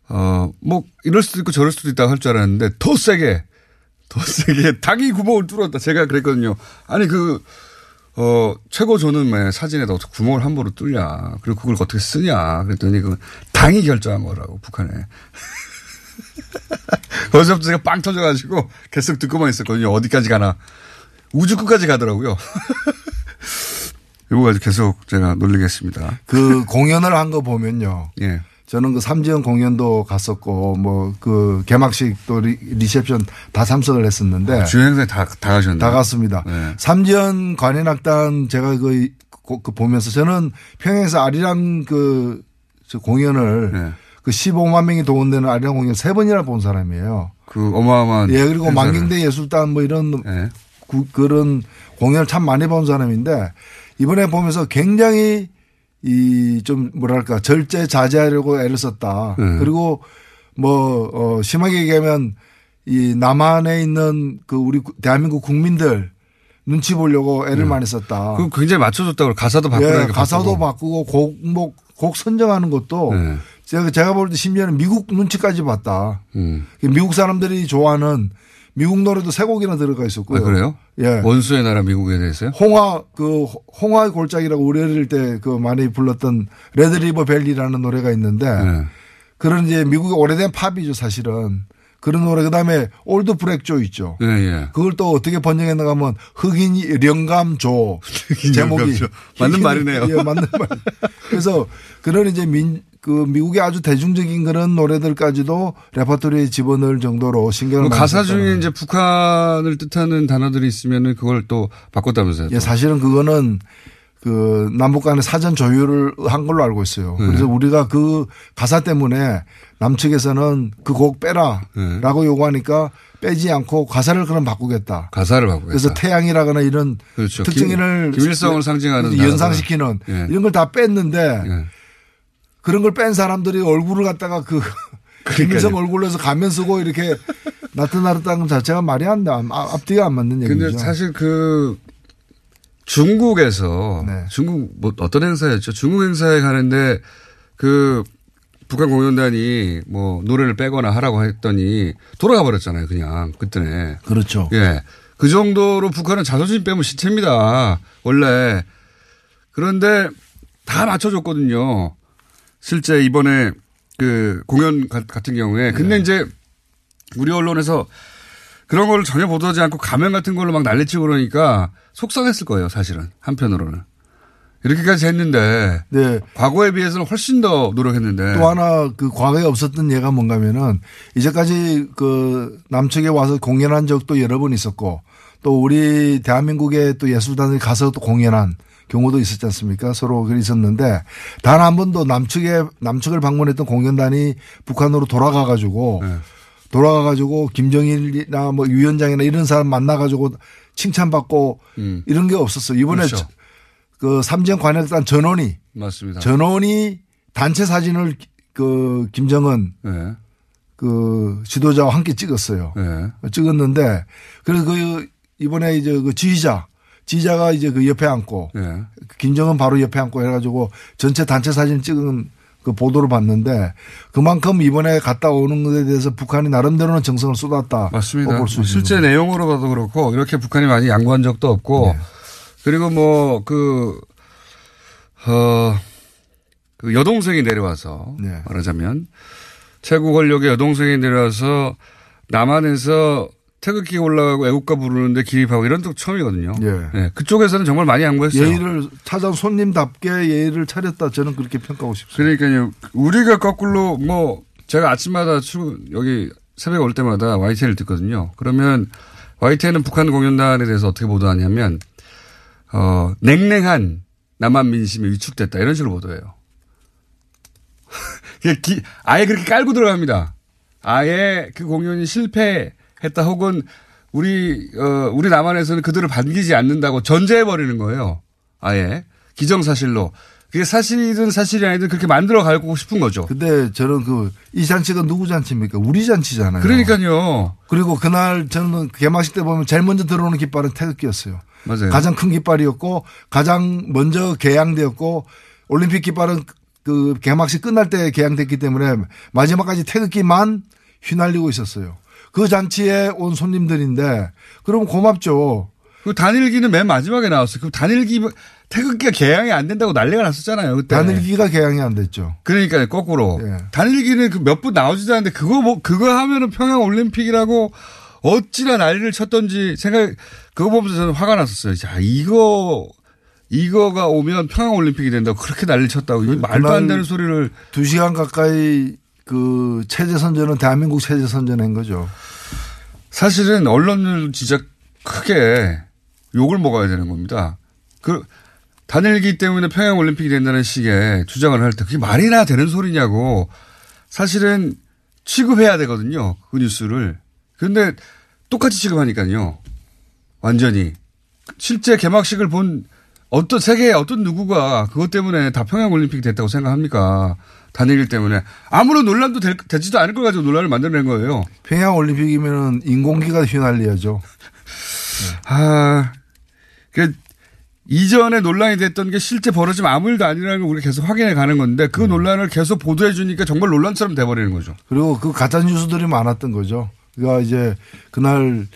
[0.08, 3.44] 어, 뭐, 이럴 수도 있고 저럴 수도 있다고 할 줄 알았는데 더 세게,
[4.08, 5.78] 더 세게 당이 구멍을 뚫었다.
[5.78, 6.56] 제가 그랬거든요.
[6.86, 7.42] 아니, 그,
[8.16, 11.36] 어, 최고 존엄의 사진에다 어떻게 구멍을 함부로 뚫냐.
[11.42, 12.64] 그리고 그걸 어떻게 쓰냐.
[12.64, 13.16] 그랬더니 그
[13.52, 14.90] 당이 결정한 거라고, 북한에.
[17.30, 19.92] 거기서부터 제가 빵 터져가지고 계속 듣고만 있었거든요.
[19.92, 20.56] 어디까지 가나.
[21.32, 22.36] 우주 끝까지 가더라고요.
[24.30, 26.18] 이거 가지고 계속 제가 놀리겠습니다.
[26.26, 28.10] 그 공연을 한 거 보면요.
[28.20, 28.40] 예.
[28.66, 34.82] 저는 그 삼지연 공연도 갔었고 뭐 그 개막식 또 리, 리셉션 다 참석을 했었는데 주요
[34.84, 35.78] 행사에 다, 다 가셨네요.
[35.78, 36.42] 다 갔습니다.
[36.46, 36.74] 네.
[36.76, 39.08] 삼지연 관현악단 제가 그,
[39.46, 42.42] 그- 그 보면서 저는 평양에서 아리랑 그,
[42.86, 43.92] 저 공연을 네.
[44.22, 47.30] 그 15만 명이 동원되는 아리랑 공연 세 번이나 본 사람이에요.
[47.46, 48.30] 그 어마어마한.
[48.34, 48.70] 예, 그리고.
[48.70, 50.50] 만경대 예술단 뭐 이런 예.
[50.86, 51.62] 구- 그런
[51.98, 53.52] 공연을 참 많이 본 사람인데
[53.98, 55.48] 이번에 보면서 굉장히
[56.02, 59.36] 이 좀 뭐랄까 절제 자제하려고 애를 썼다.
[59.38, 59.58] 네.
[59.58, 60.02] 그리고
[60.56, 62.34] 뭐, 어, 심하게 얘기하면
[62.86, 66.10] 이 남한에 있는 그 우리 구- 대한민국 국민들
[66.66, 68.34] 눈치 보려고 애를 많이 썼다.
[68.36, 70.12] 그 굉장히 맞춰줬다고 가사도 예, 바꾸라니까.
[70.12, 71.04] 가사도 바꾸고.
[71.04, 73.36] 바꾸고 곡목, 곡 선정하는 것도 네.
[73.64, 76.20] 제가, 제가 볼 때 심지어는 미국 눈치까지 봤다.
[76.36, 76.66] 음.
[76.82, 78.30] 미국 사람들이 좋아하는
[78.78, 80.38] 미국 노래도 세 곡이나 들어가 있었고요.
[80.38, 80.76] 아, 그래요?
[81.00, 81.20] 예.
[81.24, 82.50] 원수의 나라 미국에 대해서요?
[82.50, 83.44] 홍화 그
[83.80, 88.84] 홍화의 골짜기라고 우리 어릴 때 그 많이 불렀던 Red River Valley라는 노래가 있는데 네.
[89.36, 91.64] 그런 이제 미국의 오래된 팝이죠 사실은
[92.00, 94.16] 그런 노래 그다음에 Old Black Joe 있죠.
[94.22, 94.68] 예, 예.
[94.72, 98.00] 그걸 또 어떻게 번역했는가 하면 흑인 영감조
[98.54, 99.00] 제목이.
[99.40, 100.06] 맞는 말이네요.
[100.10, 100.68] 예, 맞는 말.
[101.28, 101.66] 그래서
[102.02, 107.98] 그런 이제 민 그 미국의 아주 대중적인 그런 노래들까지도 레퍼토리에 집어넣을 정도로 신경을 그 많이
[108.00, 112.48] 가사 중에 이제 북한을 뜻하는 단어들이 있으면은 그걸 또 바꿨다면서요.
[112.52, 113.60] 예, 사실은 그거는
[114.20, 117.16] 그 남북 간의 사전 조율을 한 걸로 알고 있어요.
[117.20, 117.26] 네.
[117.26, 119.42] 그래서 우리가 그 가사 때문에
[119.78, 125.08] 남측에서는 그 곡 빼라라고 요구하니까 빼지 않고 가사를 그럼 바꾸겠다.
[125.12, 125.68] 가사를 바꾸겠다.
[125.68, 127.44] 그래서 태양이라거나 이런 그렇죠.
[127.44, 130.00] 특징을 김- 김일성을 상징하는 연상시키는.
[130.08, 130.26] 예.
[130.30, 131.64] 이런 걸 다 뺐는데 예.
[132.60, 134.60] 그런 걸 뺀 사람들이 얼굴을 갖다가 그
[135.36, 137.14] 김일성 얼굴로 해서 가면 쓰고 이렇게
[137.74, 139.30] 나타나렸다는 것 자체가 말이 안 돼.
[139.30, 140.58] 앞- 앞뒤가 안 맞는 얘기죠.
[140.58, 141.78] 근데 사실 그
[142.88, 144.24] 중국에서 네.
[144.30, 145.72] 중국 뭐 어떤 행사였죠?
[145.72, 147.00] 중국 행사에 가는데
[147.56, 148.02] 그
[148.66, 152.86] 북한 공연단이 뭐 노래를 빼거나 하라고 했더니 돌아가 버렸잖아요.
[152.86, 153.98] 그냥 그때네.
[154.06, 154.48] 그렇죠.
[154.54, 154.82] 예.
[155.18, 157.78] 그 정도로 북한은 자존심 빼면 시체입니다.
[158.04, 158.64] 원래.
[159.52, 160.08] 그런데
[160.64, 161.94] 다 맞춰줬거든요.
[162.60, 163.50] 실제 이번에
[163.98, 165.72] 그 공연 가- 같은 경우에.
[165.72, 166.00] 근데 네.
[166.00, 166.24] 이제
[167.16, 167.86] 우리 언론에서
[168.68, 172.68] 그런 걸 전혀 보도하지 않고 가면 같은 걸로 막 난리치고 그러니까 속상했을 거예요.
[172.68, 173.10] 사실은.
[173.18, 173.82] 한편으로는.
[174.64, 175.82] 이렇게까지 했는데.
[175.88, 176.20] 네.
[176.34, 178.34] 과거에 비해서는 훨씬 더 노력했는데.
[178.34, 180.80] 또 하나 그 과거에 없었던 예가 뭔가면은
[181.16, 185.00] 이제까지 그 남측에 와서 공연한 적도 여러 번 있었고
[185.42, 188.56] 또 우리 대한민국의 또 예술단이 가서 또 공연한
[188.88, 189.92] 경우도 있었지 않습니까?
[189.92, 191.02] 서로 그 있었는데
[191.42, 194.34] 단 한 번도 남측에 남측을 방문했던 공연단이
[194.64, 196.16] 북한으로 돌아가 가지고 네.
[196.70, 200.34] 돌아가 가지고 김정일이나 뭐 위원장이나 이런 사람 만나 가지고
[200.74, 202.02] 칭찬받고 음.
[202.06, 202.78] 이런 게 없었어요.
[202.78, 203.16] 이번에 그렇죠.
[203.16, 203.28] 저-
[203.98, 206.20] 그 삼정 관역단 전원이 맞습니다.
[206.20, 207.00] 전원이
[207.32, 208.16] 단체 사진을
[208.52, 210.12] 그 김정은 네.
[210.76, 212.72] 그 지도자와 함께 찍었어요.
[212.76, 213.30] 네.
[213.32, 214.04] 찍었는데
[214.44, 215.08] 그래서 그
[215.38, 216.66] 이번에 이제 그 지휘자
[217.06, 218.82] 지휘자가 이제 그 옆에 앉고 네.
[219.18, 222.30] 김정은 바로 옆에 앉고 해가지고 전체 단체 사진 찍은
[222.62, 223.72] 그 보도를 봤는데
[224.12, 227.90] 그만큼 이번에 갔다 오는 것에 대해서 북한이 나름대로는 정성을 쏟았다.
[227.92, 228.38] 맞습니다.
[228.38, 229.06] 뭐 있는 실제 거죠.
[229.06, 231.98] 내용으로 봐도 그렇고 이렇게 북한이 많이 양보한 적도 없고 네.
[232.64, 233.98] 그리고 뭐 그,
[235.26, 235.78] 어,
[236.76, 238.42] 그 여동생이 내려와서 네.
[238.46, 239.06] 말하자면
[239.80, 241.76] 최고 권력의 여동생이 내려와서
[242.28, 243.28] 남한에서
[243.60, 246.54] 태극기 올라가고 애국가 부르는데 기립하고 이런 적 처음이거든요.
[246.62, 246.98] 예.
[246.98, 248.46] 네, 그쪽에서는 정말 많이 양보했어요.
[248.46, 252.38] 예의를 찾아온 손님답게 예의를 차렸다 저는 그렇게 평가하고 싶습니다.
[252.38, 252.70] 그러니까요.
[252.92, 258.30] 우리가 거꾸로 뭐 제가 아침마다 출근 여기 새벽에 올 때마다 YTN을 듣거든요.
[258.36, 258.86] 그러면
[259.40, 261.80] YTN은 북한 공연단에 대해서 어떻게 보도하냐면
[262.72, 264.02] 어 냉랭한
[264.38, 266.20] 남한 민심이 위축됐다 이런 식으로 보도해요.
[269.02, 270.34] 아예 그렇게 깔고 들어갑니다.
[270.82, 272.72] 아예 그 공연이 실패
[273.04, 273.62] 했다 혹은
[274.12, 278.22] 우리 어 우리 남한에서는 그들을 반기지 않는다고 전제해 버리는 거예요.
[278.60, 280.12] 아예 기정사실로
[280.50, 283.26] 그게 사실이든 사실이 아니든 그렇게 만들어 가고 싶은 거죠.
[283.26, 285.78] 근데 저는 그 이 잔치가 누구 잔치입니까?
[285.78, 286.62] 우리 잔치잖아요.
[286.62, 287.56] 그러니까요.
[287.68, 291.38] 그리고 그날 저는 개막식 때 보면 제일 먼저 들어오는 깃발은 태극기였어요.
[291.64, 291.90] 맞아요.
[291.90, 295.26] 가장 큰 깃발이었고 가장 먼저 개양되었고
[295.68, 296.42] 올림픽 깃발은
[296.82, 298.96] 그 개막식 끝날 때 개양됐기 때문에
[299.32, 300.62] 마지막까지 태극기만
[301.02, 301.96] 휘날리고 있었어요.
[302.38, 304.30] 그 잔치에 온 손님들인데
[304.62, 305.70] 그럼 고맙죠.
[306.04, 307.60] 그 단일기는 맨 마지막에 나왔어요.
[307.60, 308.20] 그 단일기
[308.68, 310.76] 태극기가 개양이 안 된다고 난리가 났었잖아요.
[310.76, 310.94] 그때.
[310.94, 312.36] 단일기가 개양이 안 됐죠.
[312.44, 312.86] 그러니까요.
[312.88, 313.40] 거꾸로.
[313.42, 313.64] 예.
[313.72, 317.72] 단일기는 그 몇 분 나오지도 않는데 그거 뭐 그거 하면은 평양 올림픽이라고
[318.22, 320.12] 어찌나 난리를 쳤던지 생각
[320.54, 321.74] 그거 보면서 저는 화가 났었어요.
[321.74, 322.86] 자, 이거
[323.50, 328.94] 이거가 오면 평양 올림픽이 된다고 그렇게 난리를 쳤다고 말도 안 되는 소리를 두 시간 가까이
[329.28, 332.08] 그 체제 선전은 대한민국 체제 선전한 거죠.
[333.10, 334.58] 사실은 언론을 진짜
[335.04, 335.78] 크게
[336.34, 337.58] 욕을 먹어야 되는 겁니다.
[338.00, 338.22] 그
[338.86, 343.50] 단일기 때문에 평양 올림픽이 된다는 식의 주장을 할 때 그게 말이나 되는 소리냐고
[344.08, 344.72] 사실은
[345.26, 346.36] 취급해야 되거든요.
[346.50, 347.18] 그 뉴스를.
[347.58, 347.92] 그런데
[348.48, 349.58] 똑같이 취급하니까요.
[350.40, 350.94] 완전히.
[351.58, 352.86] 실제 개막식을 본
[353.28, 357.36] 어떤 세계의 어떤 누구가 그것 때문에 다 평양 올림픽이 됐다고 생각합니까?
[357.72, 361.44] 단일기 때문에 아무런 논란도 될, 되지도 않을 걸 가지고 논란을 만들어낸 거예요.
[361.62, 364.20] 평양 올림픽이면은 인공기가 휘날려야죠.
[365.46, 366.12] 아,
[366.92, 367.12] 그
[367.90, 371.88] 이전에 논란이 됐던 게 실제 벌어지면 아무 일도 아니라는 걸 우리가 계속 확인해 가는 건데
[371.88, 374.76] 그 논란을 계속 보도해 주니까 정말 논란처럼 돼버리는 거죠.
[374.88, 376.90] 그리고 그 가짜 뉴스들이 많았던 거죠.
[377.14, 377.74] 그러니까 이제
[378.10, 378.66] 그날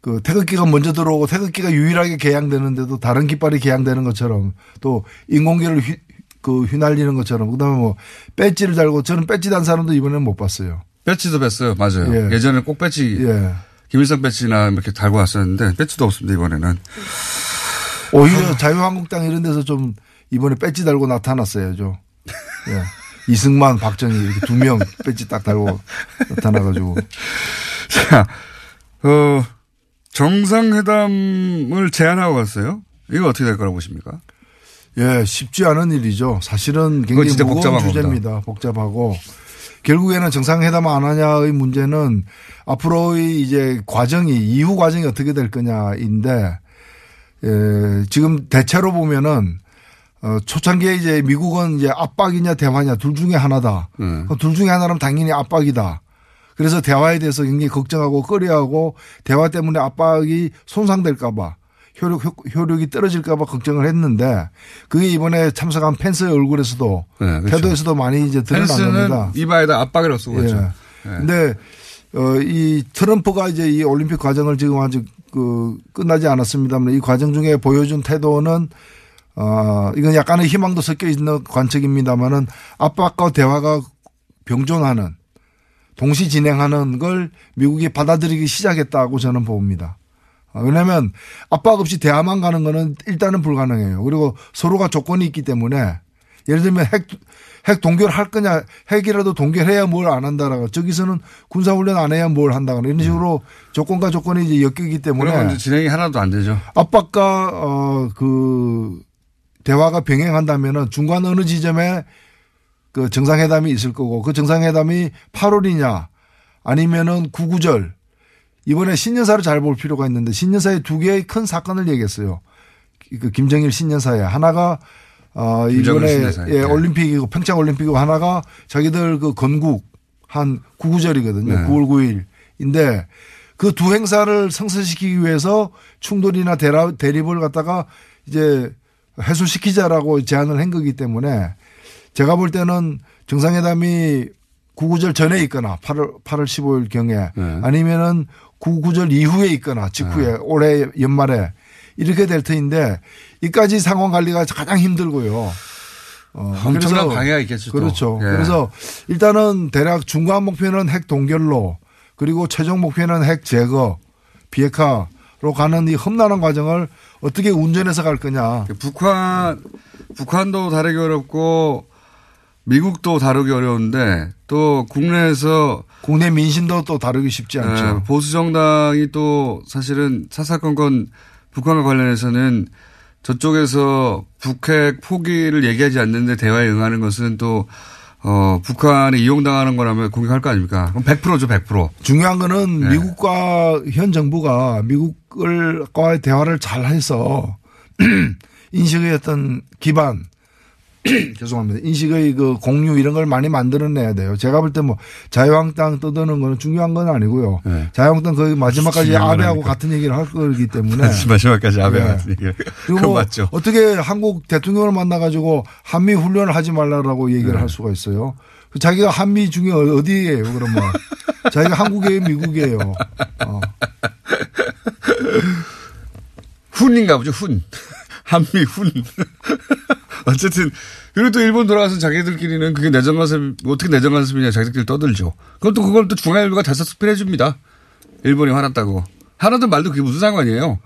[0.00, 5.96] 그 태극기가 먼저 들어오고 태극기가 유일하게 개양되는데도 다른 깃발이 개양되는 것처럼 또 인공기를 휘,
[6.40, 7.96] 그 휘날리는 것처럼 그다음에 뭐
[8.36, 10.82] 배지를 달고 저는 배지 단 사람도 이번에는 못 봤어요.
[11.04, 11.74] 배지도 뺐어요.
[11.74, 12.14] 맞아요.
[12.14, 12.28] 예.
[12.32, 12.38] 예.
[12.38, 13.54] 전에꼭 배지, 예.
[13.88, 16.34] 김일성 배지나 이렇게 달고 왔었는데 배지도 없습니다.
[16.34, 16.76] 이번에는.
[18.12, 19.94] 오히려 자유한국당 이런 데서 좀
[20.30, 21.98] 이번에 배지 달고 나타났어야죠.
[22.68, 22.82] 예.
[23.32, 25.78] 이승만, 박정희 이렇게 두 명 배지 딱 달고
[26.30, 26.96] 나타나가지고
[27.88, 28.26] 자,
[29.02, 29.44] 어,
[30.12, 32.82] 정상회담을 제안하고 갔어요.
[33.10, 34.20] 이거 어떻게 될 거라고 보십니까?
[34.98, 36.40] 예, 쉽지 않은 일이죠.
[36.42, 37.88] 사실은 굉장히 무거운 복잡한 겁니다.
[37.88, 38.40] 주제입니다.
[38.40, 39.16] 복잡하고
[39.84, 42.24] 결국에는 정상회담 안 하냐의 문제는
[42.66, 46.58] 앞으로의 이제 과정이 이후 과정이 어떻게 될 거냐인데
[47.44, 49.58] 예, 지금 대체로 보면은
[50.20, 53.88] 어, 초창기에 이제 미국은 이제 압박이냐 대화냐 둘 중에 하나다.
[54.00, 54.26] 음.
[54.28, 56.02] 그둘 중에 하나는 당연히 압박이다.
[56.56, 61.54] 그래서 대화에 대해서 굉장히 걱정하고 꺼려하고 대화 때문에 압박이 손상될까봐
[62.00, 64.48] 효력, 효- 효력이 떨어질까봐 걱정을 했는데
[64.88, 67.56] 그게 이번에 참석한 펜스의 얼굴에서도 네, 그렇죠.
[67.56, 68.66] 태도에서도 많이 이제 드러난
[69.08, 69.32] 겁니다.
[69.34, 70.56] 이바에다 압박이라고 쓰고 있죠.
[70.56, 71.08] 예.
[71.10, 71.54] 근데
[72.14, 77.56] 어, 이 트럼프가 이제 이 올림픽 과정을 지금 아직 그 끝나지 않았습니다만 이 과정 중에
[77.58, 78.68] 보여준 태도는
[79.36, 82.46] 어, 이건 약간의 희망도 섞여 있는 관측입니다만은
[82.78, 83.80] 압박과 대화가
[84.46, 85.14] 병존하는
[85.96, 89.98] 동시 진행하는 걸 미국이 받아들이기 시작했다고 저는 봅니다.
[90.52, 91.12] 어, 왜냐하면
[91.50, 94.02] 압박 없이 대화만 가는 거는 일단은 불가능해요.
[94.04, 95.98] 그리고 서로가 조건이 있기 때문에
[96.48, 97.06] 예를 들면 핵,
[97.66, 103.02] 핵 동결할 거냐 핵이라도 동결해야 뭘 안 한다라고 저기서는 군사훈련 안 해야 뭘 한다거나 이런
[103.02, 106.58] 식으로 조건과 조건이 이제 엮이기 때문에 그러면 이제 진행이 하나도 안 되죠.
[106.74, 109.00] 압박과 어 그
[109.64, 112.04] 대화가 병행한다면은 중간 어느 지점에
[112.92, 116.06] 그 정상회담이 있을 거고 그 정상회담이 8월이냐
[116.64, 117.92] 아니면은 구구절
[118.68, 122.40] 이번에 신년사를 잘 볼 필요가 있는데 신년사에 두 개의 큰 사건을 얘기했어요.
[123.20, 124.78] 그 김정일 신년사에 하나가
[125.34, 126.48] 어 이번에 신년사에.
[126.50, 126.62] 예, 네.
[126.64, 129.86] 올림픽이고 평창 올림픽이고 하나가 자기들 그 건국
[130.26, 131.54] 한 구구절이거든요.
[131.60, 131.66] 네.
[131.66, 132.24] 9월
[132.58, 133.06] 9일인데
[133.56, 137.86] 그 두 행사를 성사시키기 위해서 충돌이나 대라, 대립을 갖다가
[138.26, 138.72] 이제
[139.20, 141.54] 해소시키자라고 제안을 한 거기 때문에
[142.14, 144.26] 제가 볼 때는 정상회담이
[144.74, 147.60] 구구절 전에 있거나 8월 8월 15일 경에 네.
[147.62, 148.26] 아니면은
[148.58, 151.52] 구구절 이후에 있거나 직후에 올해 연말에
[151.96, 153.00] 이렇게 될 터인데
[153.40, 155.52] 이까지 상황 관리가 가장 힘들고요.
[156.34, 157.72] 어, 엄청난 그래서 방해가 있겠죠.
[157.72, 157.78] 또.
[157.78, 158.18] 그렇죠.
[158.22, 158.26] 예.
[158.26, 158.70] 그래서
[159.08, 161.78] 일단은 대략 중간 목표는 핵 동결로
[162.16, 163.98] 그리고 최종 목표는 핵 제거
[164.50, 166.88] 비핵화로 가는 이 험난한 과정을
[167.20, 168.66] 어떻게 운전해서 갈 거냐.
[168.78, 169.60] 북한
[170.16, 171.86] 북한도 다루기 어렵고
[172.68, 177.84] 미국도 다루기 어려운데 또 국내에서 국내 민심도 또 다루기 쉽지 않죠.
[177.84, 181.06] 예, 보수 정당이 또 사실은 사사건건
[181.50, 182.68] 북한과 관련해서는
[183.22, 187.66] 저쪽에서 북핵 포기를 얘기하지 않는데 대화에 응하는 것은 또
[188.22, 190.90] 어, 북한이 이용당하는 거라면 공격할 거 아닙니까?
[190.90, 191.88] 그럼 100%죠, 100%.
[192.02, 192.90] 중요한 거는 네.
[192.90, 197.56] 미국과 현 정부가 미국과의 대화를 잘 해서
[198.72, 200.24] 인식의 어떤 기반
[201.38, 201.80] 죄송합니다.
[201.86, 204.36] 인식의 그 공유 이런 걸 많이 만들어내야 돼요.
[204.36, 204.96] 제가 볼 때 뭐
[205.30, 207.60] 자유한국당 떠드는 거는 중요한 건 아니고요.
[207.64, 207.88] 네.
[207.92, 209.62] 자유한국당 거의 마지막까지 아베하고.
[209.62, 212.04] 같은 얘기를 할 거기 때문에 마지막까지 아베 네.
[212.06, 212.54] 같은 얘기를.
[212.86, 213.48] 그리고 뭐 맞죠.
[213.52, 217.58] 어떻게 한국 대통령을 만나가지고 한미 훈련을 하지 말라라고 얘기를 네.
[217.58, 218.34] 할 수가 있어요.
[218.70, 220.82] 그 자기가 한미 중에 어- 어디예요, 그러면?
[221.52, 222.78] 자기가 한국이에요, 미국이에요.
[223.46, 223.60] 어.
[226.72, 227.62] 훈인가 보죠, 훈.
[228.24, 228.90] 한미 훈.
[230.28, 230.70] 어쨌든,
[231.14, 235.34] 그리고 또 일본 돌아가서 자기들끼리는 그게 내정간섭, 어떻게 내정간섭이냐 자기들끼리 떠들죠.
[235.60, 237.56] 그럼 또 그걸 또 중앙일보가 다섯 스피해 줍니다.
[238.24, 239.04] 일본이 화났다고.
[239.38, 240.78] 하나든 말도 그게 무슨 상관이에요.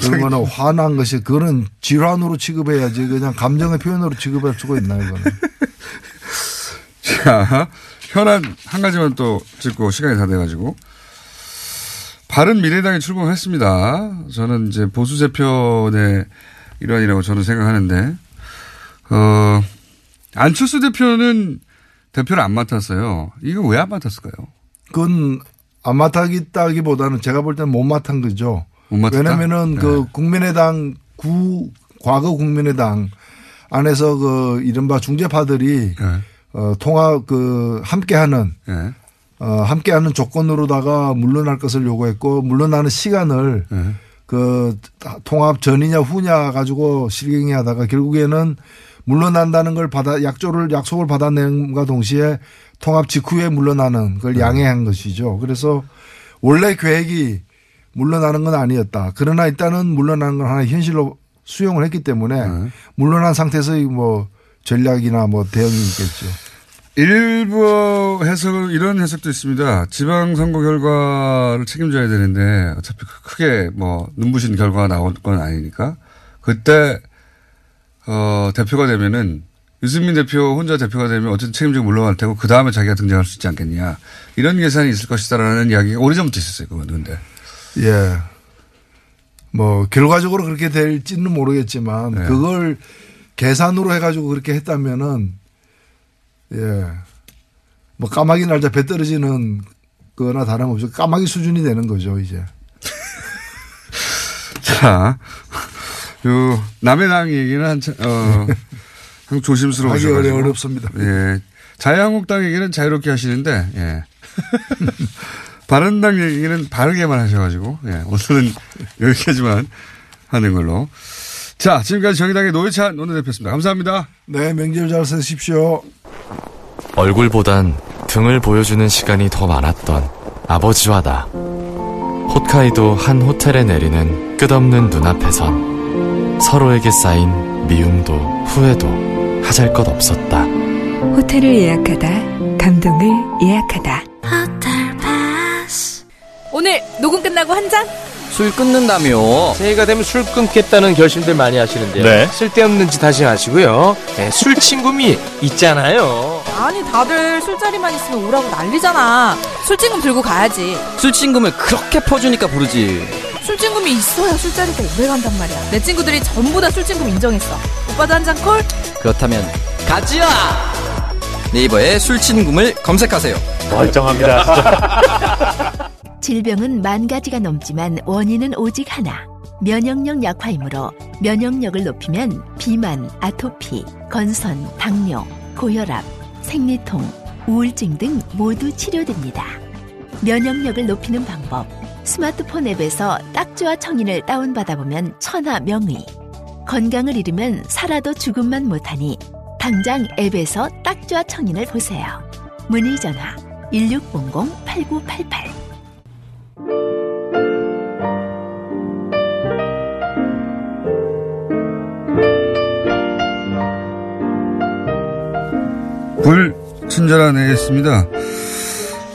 [0.00, 5.24] 그러면 화난 것이 그거는 질환으로 취급해야지 그냥 감정의 표현으로 취급할 수가 있나요, 그거는?
[7.02, 7.68] 자,
[8.00, 10.76] 현안 한 가지만 또 짚고 시간이 다 돼가지고.
[12.26, 14.24] 바른 미래당이 출범했습니다.
[14.32, 16.24] 저는 이제 보수 재편의
[16.80, 18.16] 일환이라고 저는 생각하는데,
[19.10, 19.62] 어,
[20.34, 21.60] 안철수 대표는
[22.12, 23.32] 대표를 안 맡았어요.
[23.42, 24.32] 이거 왜 안 맡았을까요?
[24.92, 25.40] 그건
[25.82, 28.64] 안 맡았다기보다는 제가 볼 때는 못 맡은 거죠.
[28.88, 29.18] 못 맡았다?
[29.18, 29.80] 왜냐면은 네.
[29.80, 31.70] 그 국민의당 구
[32.02, 33.10] 과거 국민의당
[33.70, 36.06] 안에서 그 이른바 중재파들이 네.
[36.52, 38.92] 어 통합 그 함께하는 네.
[39.40, 43.94] 어 함께하는 조건으로다가 물러날 것을 요구했고 물러나는 시간을 네.
[44.26, 44.78] 그
[45.24, 48.56] 통합 전이냐 후냐 가지고 실갱이 하다가 결국에는
[49.04, 52.38] 물러난다는 걸 받아 약조를 약속을 받아낸과 동시에
[52.80, 54.20] 통합 직후에 물러나는 네.
[54.20, 55.38] 걸 양해한 것이죠.
[55.38, 55.84] 그래서
[56.40, 57.40] 원래 계획이
[57.92, 59.12] 물러나는 건 아니었다.
[59.14, 62.70] 그러나 일단은 물러나는 건 하나 현실로 수용을 했기 때문에 네.
[62.96, 64.28] 물러난 상태에서 뭐
[64.64, 66.26] 전략이나 뭐 대응이 있겠죠.
[66.96, 69.86] 일부 해석은 이런 해석도 있습니다.
[69.90, 75.96] 지방선거 결과를 책임져야 되는데 어차피 크게 뭐 눈부신 결과가 나올 건 아니니까
[76.40, 77.00] 그때
[78.06, 79.44] 어 대표가 되면은
[79.82, 83.48] 유승민 대표 혼자 대표가 되면 어쨌든 책임지고 물러갈 테고 그 다음에 자기가 등장할 수 있지
[83.48, 83.98] 않겠냐
[84.36, 86.68] 이런 계산이 있을 것이다라는 이야기가 오래전부터 있었어요.
[86.68, 87.18] 그건 근데
[87.78, 88.18] 예.
[89.50, 92.24] 뭐 결과적으로 그렇게 될지는 모르겠지만 네.
[92.24, 92.76] 그걸
[93.36, 95.34] 계산으로 해가지고 그렇게 했다면은
[96.54, 96.86] 예.
[97.96, 99.60] 뭐 까마귀 날자 배 떨어지는
[100.16, 102.44] 거나 다름없이 까마귀 수준이 되는 거죠 이제.
[104.62, 105.18] 자,
[106.26, 108.46] 요 남의 당 얘기는 한참 어
[109.28, 110.90] 참 하기 조심스러우셔 어려 가지고 어렵습니다.
[110.98, 111.40] 예.
[111.78, 114.04] 자유한국당 얘기는 자유롭게 하시는데, 예.
[115.66, 118.02] 바른당 얘기는 바르게만 하셔가지고, 예.
[118.06, 118.52] 오늘은
[119.00, 119.66] 여기까지만
[120.28, 120.88] 하는 걸로.
[121.58, 123.50] 자, 지금까지 정의당의 노회찬 원내대표였습니다.
[123.50, 124.08] 감사합니다.
[124.26, 125.82] 네, 명절 잘 쓰십시오.
[126.96, 127.76] 얼굴보단
[128.08, 130.08] 등을 보여주는 시간이 더 많았던
[130.48, 131.22] 아버지와 나.
[131.22, 135.73] 홋카이도 한 호텔에 내리는 끝없는 눈앞에선
[136.40, 138.14] 서로에게 쌓인 미움도
[138.46, 138.86] 후회도
[139.44, 140.42] 하잘 것 없었다.
[141.16, 142.08] 호텔을 예약하다,
[142.58, 143.08] 감동을
[143.42, 144.04] 예약하다.
[146.52, 147.84] 오늘 녹음 끝나고 한 잔?
[148.30, 149.54] 술 끊는다며.
[149.54, 152.04] 새해가 되면 술 끊겠다는 결심들 많이 하시는데요.
[152.04, 152.26] 네.
[152.26, 153.96] 쓸데없는 짓 하지 마시고요.
[154.16, 156.42] 네, 술 친구미 있잖아요.
[156.58, 159.36] 아니 다들 술자리만 있으면 오라고 난리잖아.
[159.66, 160.76] 술친금 들고 가야지.
[160.96, 163.04] 술 친구면 그렇게 퍼주니까 부르지.
[163.44, 165.70] 술친금이 있어야 술자리가 오래 간단 말이야.
[165.70, 167.54] 내 친구들이 전부 다 술친금 인정했어.
[167.92, 168.58] 오빠도 한 잔 콜?
[169.00, 169.42] 그렇다면
[169.86, 170.26] 가지야.
[171.52, 173.36] 네이버에 술 친구를 검색하세요.
[173.70, 174.44] 멀쩡합니다.
[174.44, 175.90] 진짜.
[176.22, 179.26] 질병은 만 가지가 넘지만 원인은 오직 하나.
[179.60, 185.24] 면역력 약화이므로 면역력을 높이면 비만, 아토피, 건선, 당뇨,
[185.56, 186.02] 고혈압,
[186.42, 187.06] 생리통,
[187.46, 189.44] 우울증 등 모두 치료됩니다.
[190.22, 191.66] 면역력을 높이는 방법.
[192.04, 196.04] 스마트폰 앱에서 딱지와 청인을 다운받아보면 천하 명의.
[196.66, 199.18] 건강을 잃으면 살아도 죽음만 못하니
[199.58, 202.04] 당장 앱에서 딱지와 청인을 보세요.
[202.68, 203.36] 문의 전화
[203.72, 205.54] 1600-8988
[216.22, 218.06] 불친절한 애였습니다.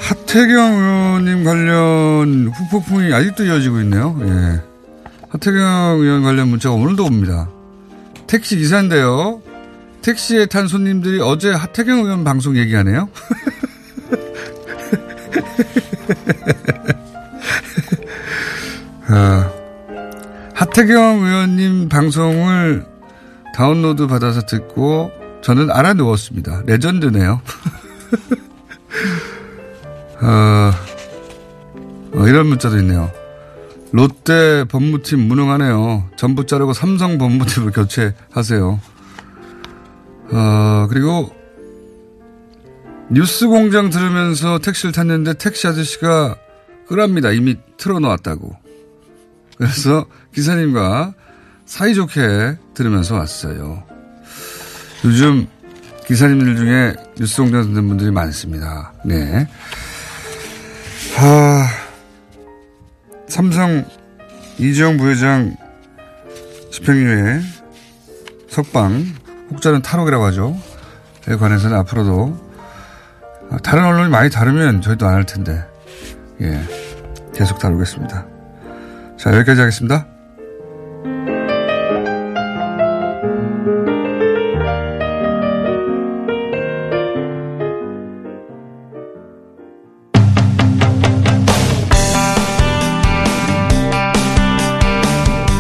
[0.10, 4.18] 하태경 의원님 관련 후폭풍이 아직도 이어지고 있네요.
[4.24, 4.60] 예.
[5.30, 7.48] 하태경 의원 관련 문자가 오늘도 옵니다.
[8.26, 9.44] 택시 기사인데요.
[10.02, 13.08] 택시에 탄 손님들이 어제 하태경 의원 방송 얘기하네요.
[19.10, 19.52] 아,
[20.56, 22.84] 하태경 의원님 방송을
[23.56, 25.12] 다운로드 받아서 듣고
[25.44, 26.64] 저는 알아 누웠습니다.
[26.66, 27.42] 레전드네요.
[30.22, 30.72] 어,
[32.14, 33.12] 어, 이런 문자도 있네요.
[33.92, 36.10] 롯데 법무팀 무능하네요.
[36.16, 38.80] 전부 자르고 삼성 법무팀을 교체하세요.
[40.32, 41.34] 어, 그리고
[43.10, 46.36] 뉴스 공장 들으면서 택시를 탔는데 택시 아저씨가
[46.88, 47.32] 끄랍니다.
[47.32, 48.56] 이미 틀어놓았다고.
[49.58, 51.14] 그래서 기사님과
[51.66, 53.84] 사이좋게 들으면서 왔어요.
[55.06, 55.48] 요즘
[56.08, 58.94] 기사님들 중에 뉴스 공장 듣는 분들이 많습니다.
[59.06, 59.48] 네.
[61.16, 61.66] 하,
[63.28, 63.86] 삼성
[64.58, 65.56] 이재용 부회장
[66.72, 67.42] 집행유예
[68.48, 69.06] 석방
[69.52, 70.58] 혹자는 탈옥이라고 하죠.
[71.28, 72.50] 에 관해서는 앞으로도
[73.64, 75.64] 다른 언론이 많이 다르면 저희도 안 할 텐데
[76.42, 76.62] 예
[77.34, 78.26] 계속 다루겠습니다.
[79.18, 80.08] 자 여기까지 하겠습니다.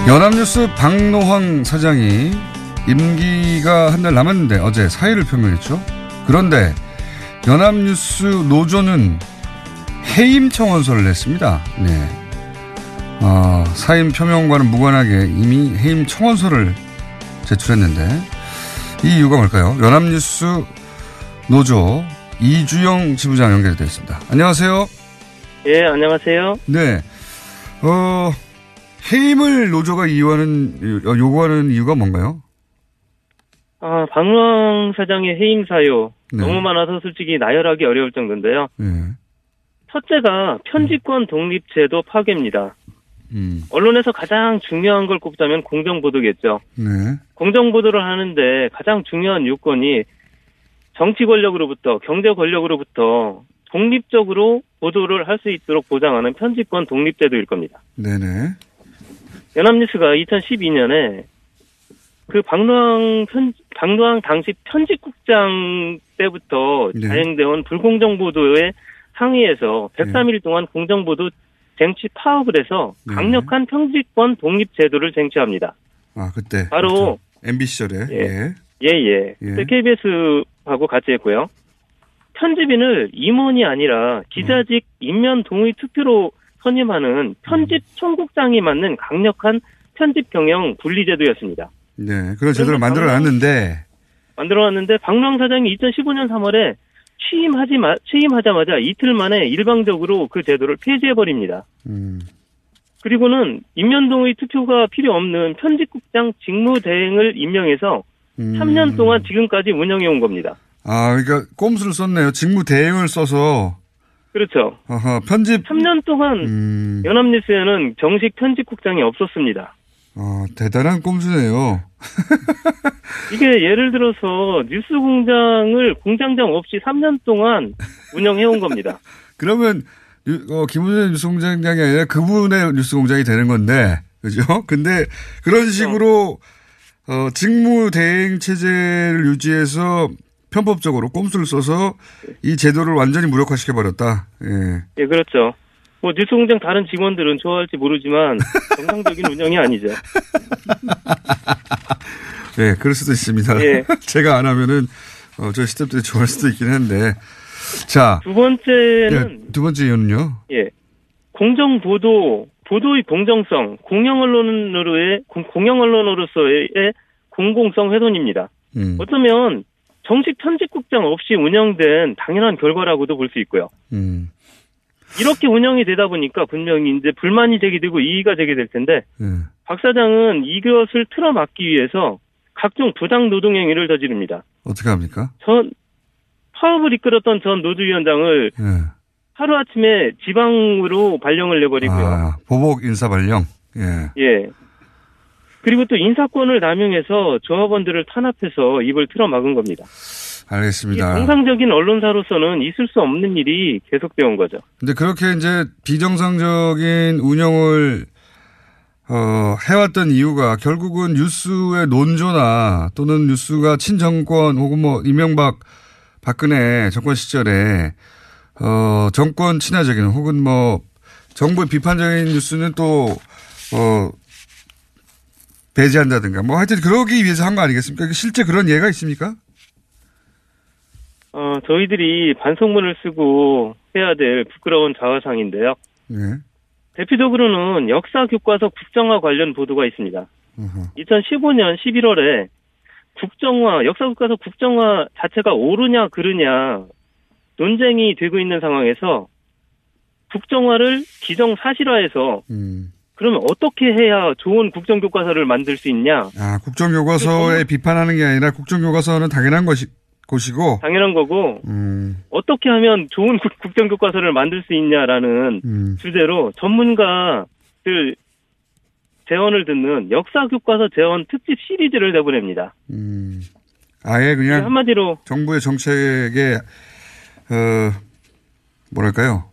[0.09, 2.31] 연합뉴스 박노황 사장이
[2.87, 5.79] 임기가 한 달 남았는데 어제 사의를 표명했죠.
[6.25, 6.73] 그런데
[7.47, 9.19] 연합뉴스 노조는
[10.17, 11.61] 해임 청원서를 냈습니다.
[11.79, 12.09] 네.
[13.21, 16.73] 어, 사임 표명과는 무관하게 이미 해임 청원서를
[17.45, 18.21] 제출했는데
[19.03, 19.77] 이 이유가 뭘까요?
[19.81, 20.45] 연합뉴스
[21.47, 22.03] 노조
[22.39, 24.19] 이주영 지부장 연결되어 있습니다.
[24.31, 24.87] 안녕하세요.
[25.67, 26.55] 예, 안녕하세요.
[26.65, 27.01] 네.
[27.81, 28.31] 어,
[29.11, 32.41] 해임을 노조가 이유하는, 어, 요구하는 이유가 뭔가요?
[33.79, 36.45] 아, 박노왕 사장의 해임 사유 네.
[36.45, 38.67] 너무 많아서 솔직히 나열하기 어려울 정도인데요.
[38.77, 38.85] 네.
[39.91, 42.75] 첫째가 편집권 독립제도 파괴입니다.
[43.31, 43.63] 음.
[43.71, 46.59] 언론에서 가장 중요한 걸 꼽자면 공정보도겠죠.
[46.77, 46.83] 네.
[47.35, 50.03] 공정보도를 하는데 가장 중요한 요건이
[50.97, 57.81] 정치 권력으로부터 경제 권력으로부터 독립적으로 보도를 할 수 있도록 보장하는 편집권 독립제도일 겁니다.
[57.95, 58.55] 네네.
[59.59, 61.25] 연합뉴스가 2012년에
[62.27, 67.07] 그 박노왕 편, 박노왕 당시 편집국장 때부터 네.
[67.07, 68.73] 자행되어 불공정 보도의
[69.17, 71.29] 상위에서 103일 동안 공정보도
[71.77, 73.15] 쟁취 파업을 해서 네.
[73.15, 75.75] 강력한 편집권 독립 제도를 쟁취합니다.
[76.15, 76.69] 아, 그때.
[76.69, 78.07] 바로 MB 시절에.
[78.11, 78.15] 예.
[78.15, 78.55] 예.
[78.83, 79.35] 예 예.
[79.41, 79.65] 예.
[79.65, 81.49] KBS하고 같이 했고요.
[82.33, 86.31] 편집인을 임원이 아니라 기자직 임면 동의 투표로
[86.63, 89.61] 선임하는 편집 총국장이 맡는 강력한
[89.95, 91.69] 편집 경영 분리제도였습니다.
[91.95, 92.35] 네.
[92.39, 93.85] 그런 제도를 만들어 놨는데,
[94.35, 96.75] 만들어 놨는데 박노왕 사장이 2015년 3월에
[97.29, 101.65] 취임하지 마, 취임하자마자 이틀 만에 일방적으로 그 제도를 폐지해 버립니다.
[101.87, 102.19] 음.
[103.01, 108.03] 그리고는 임면동의 투표가 필요 없는 편집국장 직무 대행을 임명해서
[108.39, 108.53] 음.
[108.57, 110.55] 3년 동안 지금까지 운영해 온 겁니다.
[110.83, 112.31] 아, 그러니까 꼼수를 썼네요.
[112.31, 113.77] 직무 대행을 써서
[114.31, 114.77] 그렇죠.
[114.87, 117.01] 어허, 편집 3년 동안 음.
[117.05, 119.75] 연합뉴스에는 정식 편집국장이 없었습니다.
[120.15, 121.81] 어, 대단한 꼼수네요.
[123.33, 127.73] 이게 예를 들어서 뉴스 공장을 공장장 없이 3년 동안
[128.13, 128.99] 운영해 온 겁니다.
[129.37, 129.83] 그러면
[130.25, 134.41] 뉴- 어, 김은혜 뉴스 공장장이 아니라 그분의 뉴스 공장이 되는 건데, 그죠?
[134.67, 135.05] 근데
[135.43, 136.39] 그런 식으로
[137.07, 140.09] 어, 직무 대행 체제를 유지해서
[140.51, 141.93] 편법적으로 꼼수를 써서
[142.43, 144.27] 이 제도를 완전히 무력화시켜 버렸다.
[144.43, 144.81] 예.
[144.97, 145.53] 예, 그렇죠.
[146.01, 148.37] 뭐 뉴스 공장 다른 직원들은 좋아할지 모르지만
[148.77, 149.87] 정상적인 운영이 아니죠.
[152.59, 153.63] 예, 그럴 수도 있습니다.
[153.63, 153.83] 예.
[154.01, 154.87] 제가 안 하면은
[155.37, 157.13] 어, 저희 스태프들이 좋아할 수도 있긴 한데.
[157.87, 160.37] 자, 두 번째는 예, 두 번째 이유는요.
[160.51, 160.69] 예.
[161.31, 166.69] 공정 보도, 보도의 공정성, 공영 언론으로의 공- 공영 언론으로서의
[167.29, 168.49] 공공성 훼손입니다.
[168.75, 169.63] 음, 어쩌면
[170.09, 173.67] 정식 편집국장 없이 운영된 당연한 결과라고도 볼 수 있고요.
[173.93, 174.29] 음,
[175.21, 179.25] 이렇게 운영이 되다 보니까 분명히 이제 불만이 제기되고 이의가 제기될 텐데 예.
[179.65, 182.17] 박 사장은 이것을 틀어막기 위해서
[182.55, 184.43] 각종 부당 노동 행위를 저지릅니다.
[184.65, 185.29] 어떻게 합니까?
[185.45, 185.69] 전
[186.53, 188.63] 파업을 이끌었던 전 노조위원장을 예.
[189.35, 192.05] 하루 아침에 지방으로 발령을 내버리고요.
[192.05, 193.43] 아, 보복 인사 발령.
[193.77, 194.09] 예.
[194.21, 194.49] 예.
[195.69, 199.85] 그리고 또 인사권을 남용해서 조합원들을 탄압해서 입을 틀어막은 겁니다.
[200.49, 201.15] 알겠습니다.
[201.15, 204.57] 정상적인 언론사로서는 있을 수 없는 일이 계속되어 온 거죠.
[204.79, 208.05] 근데 그렇게 이제 비정상적인 운영을
[209.09, 215.59] 어, 해왔던 이유가 결국은 뉴스의 논조나 또는 뉴스가 친정권 혹은 뭐 이명박
[216.21, 217.93] 박근혜 정권 시절에
[218.59, 220.79] 어, 정권 친화적인 혹은 뭐
[221.35, 223.15] 정부의 비판적인 뉴스는 또
[223.73, 224.09] 어,
[225.79, 228.11] 배제한다든가 뭐 하여튼 그러기 위해서 한 거 아니겠습니까?
[228.13, 229.33] 실제 그런 예가 있습니까?
[231.31, 235.75] 어, 저희들이 반성문을 쓰고 해야 될 부끄러운 자화상인데요.
[236.11, 236.15] 예.
[236.95, 240.25] 대표적으로는 역사 교과서 국정화 관련 보도가 있습니다.
[240.97, 242.47] 2015년 11월에
[243.19, 246.83] 국정화, 역사 교과서 국정화 자체가 옳으냐 그르냐
[247.57, 249.27] 논쟁이 되고 있는 상황에서
[250.31, 252.91] 국정화를 기정사실화해서 음.
[253.19, 256.29] 그러면 어떻게 해야 좋은 국정교과서를 만들 수 있냐?
[256.39, 259.87] 아, 국정교과서에 비판하는 게 아니라 국정교과서는 당연한 것이,
[260.25, 268.15] 곳이고, 당연한 거고 음, 어떻게 하면 좋은 국- 국정교과서를 만들 수 있냐라는 음, 주제로 전문가들
[269.27, 272.73] 재원을 듣는 역사교과서 재원 특집 시리즈를 내보냅니다.
[272.89, 273.41] 음.
[274.05, 276.55] 아예 그냥 한마디로 정부의 정책에,
[277.51, 277.91] 어,
[278.91, 279.43] 뭐랄까요.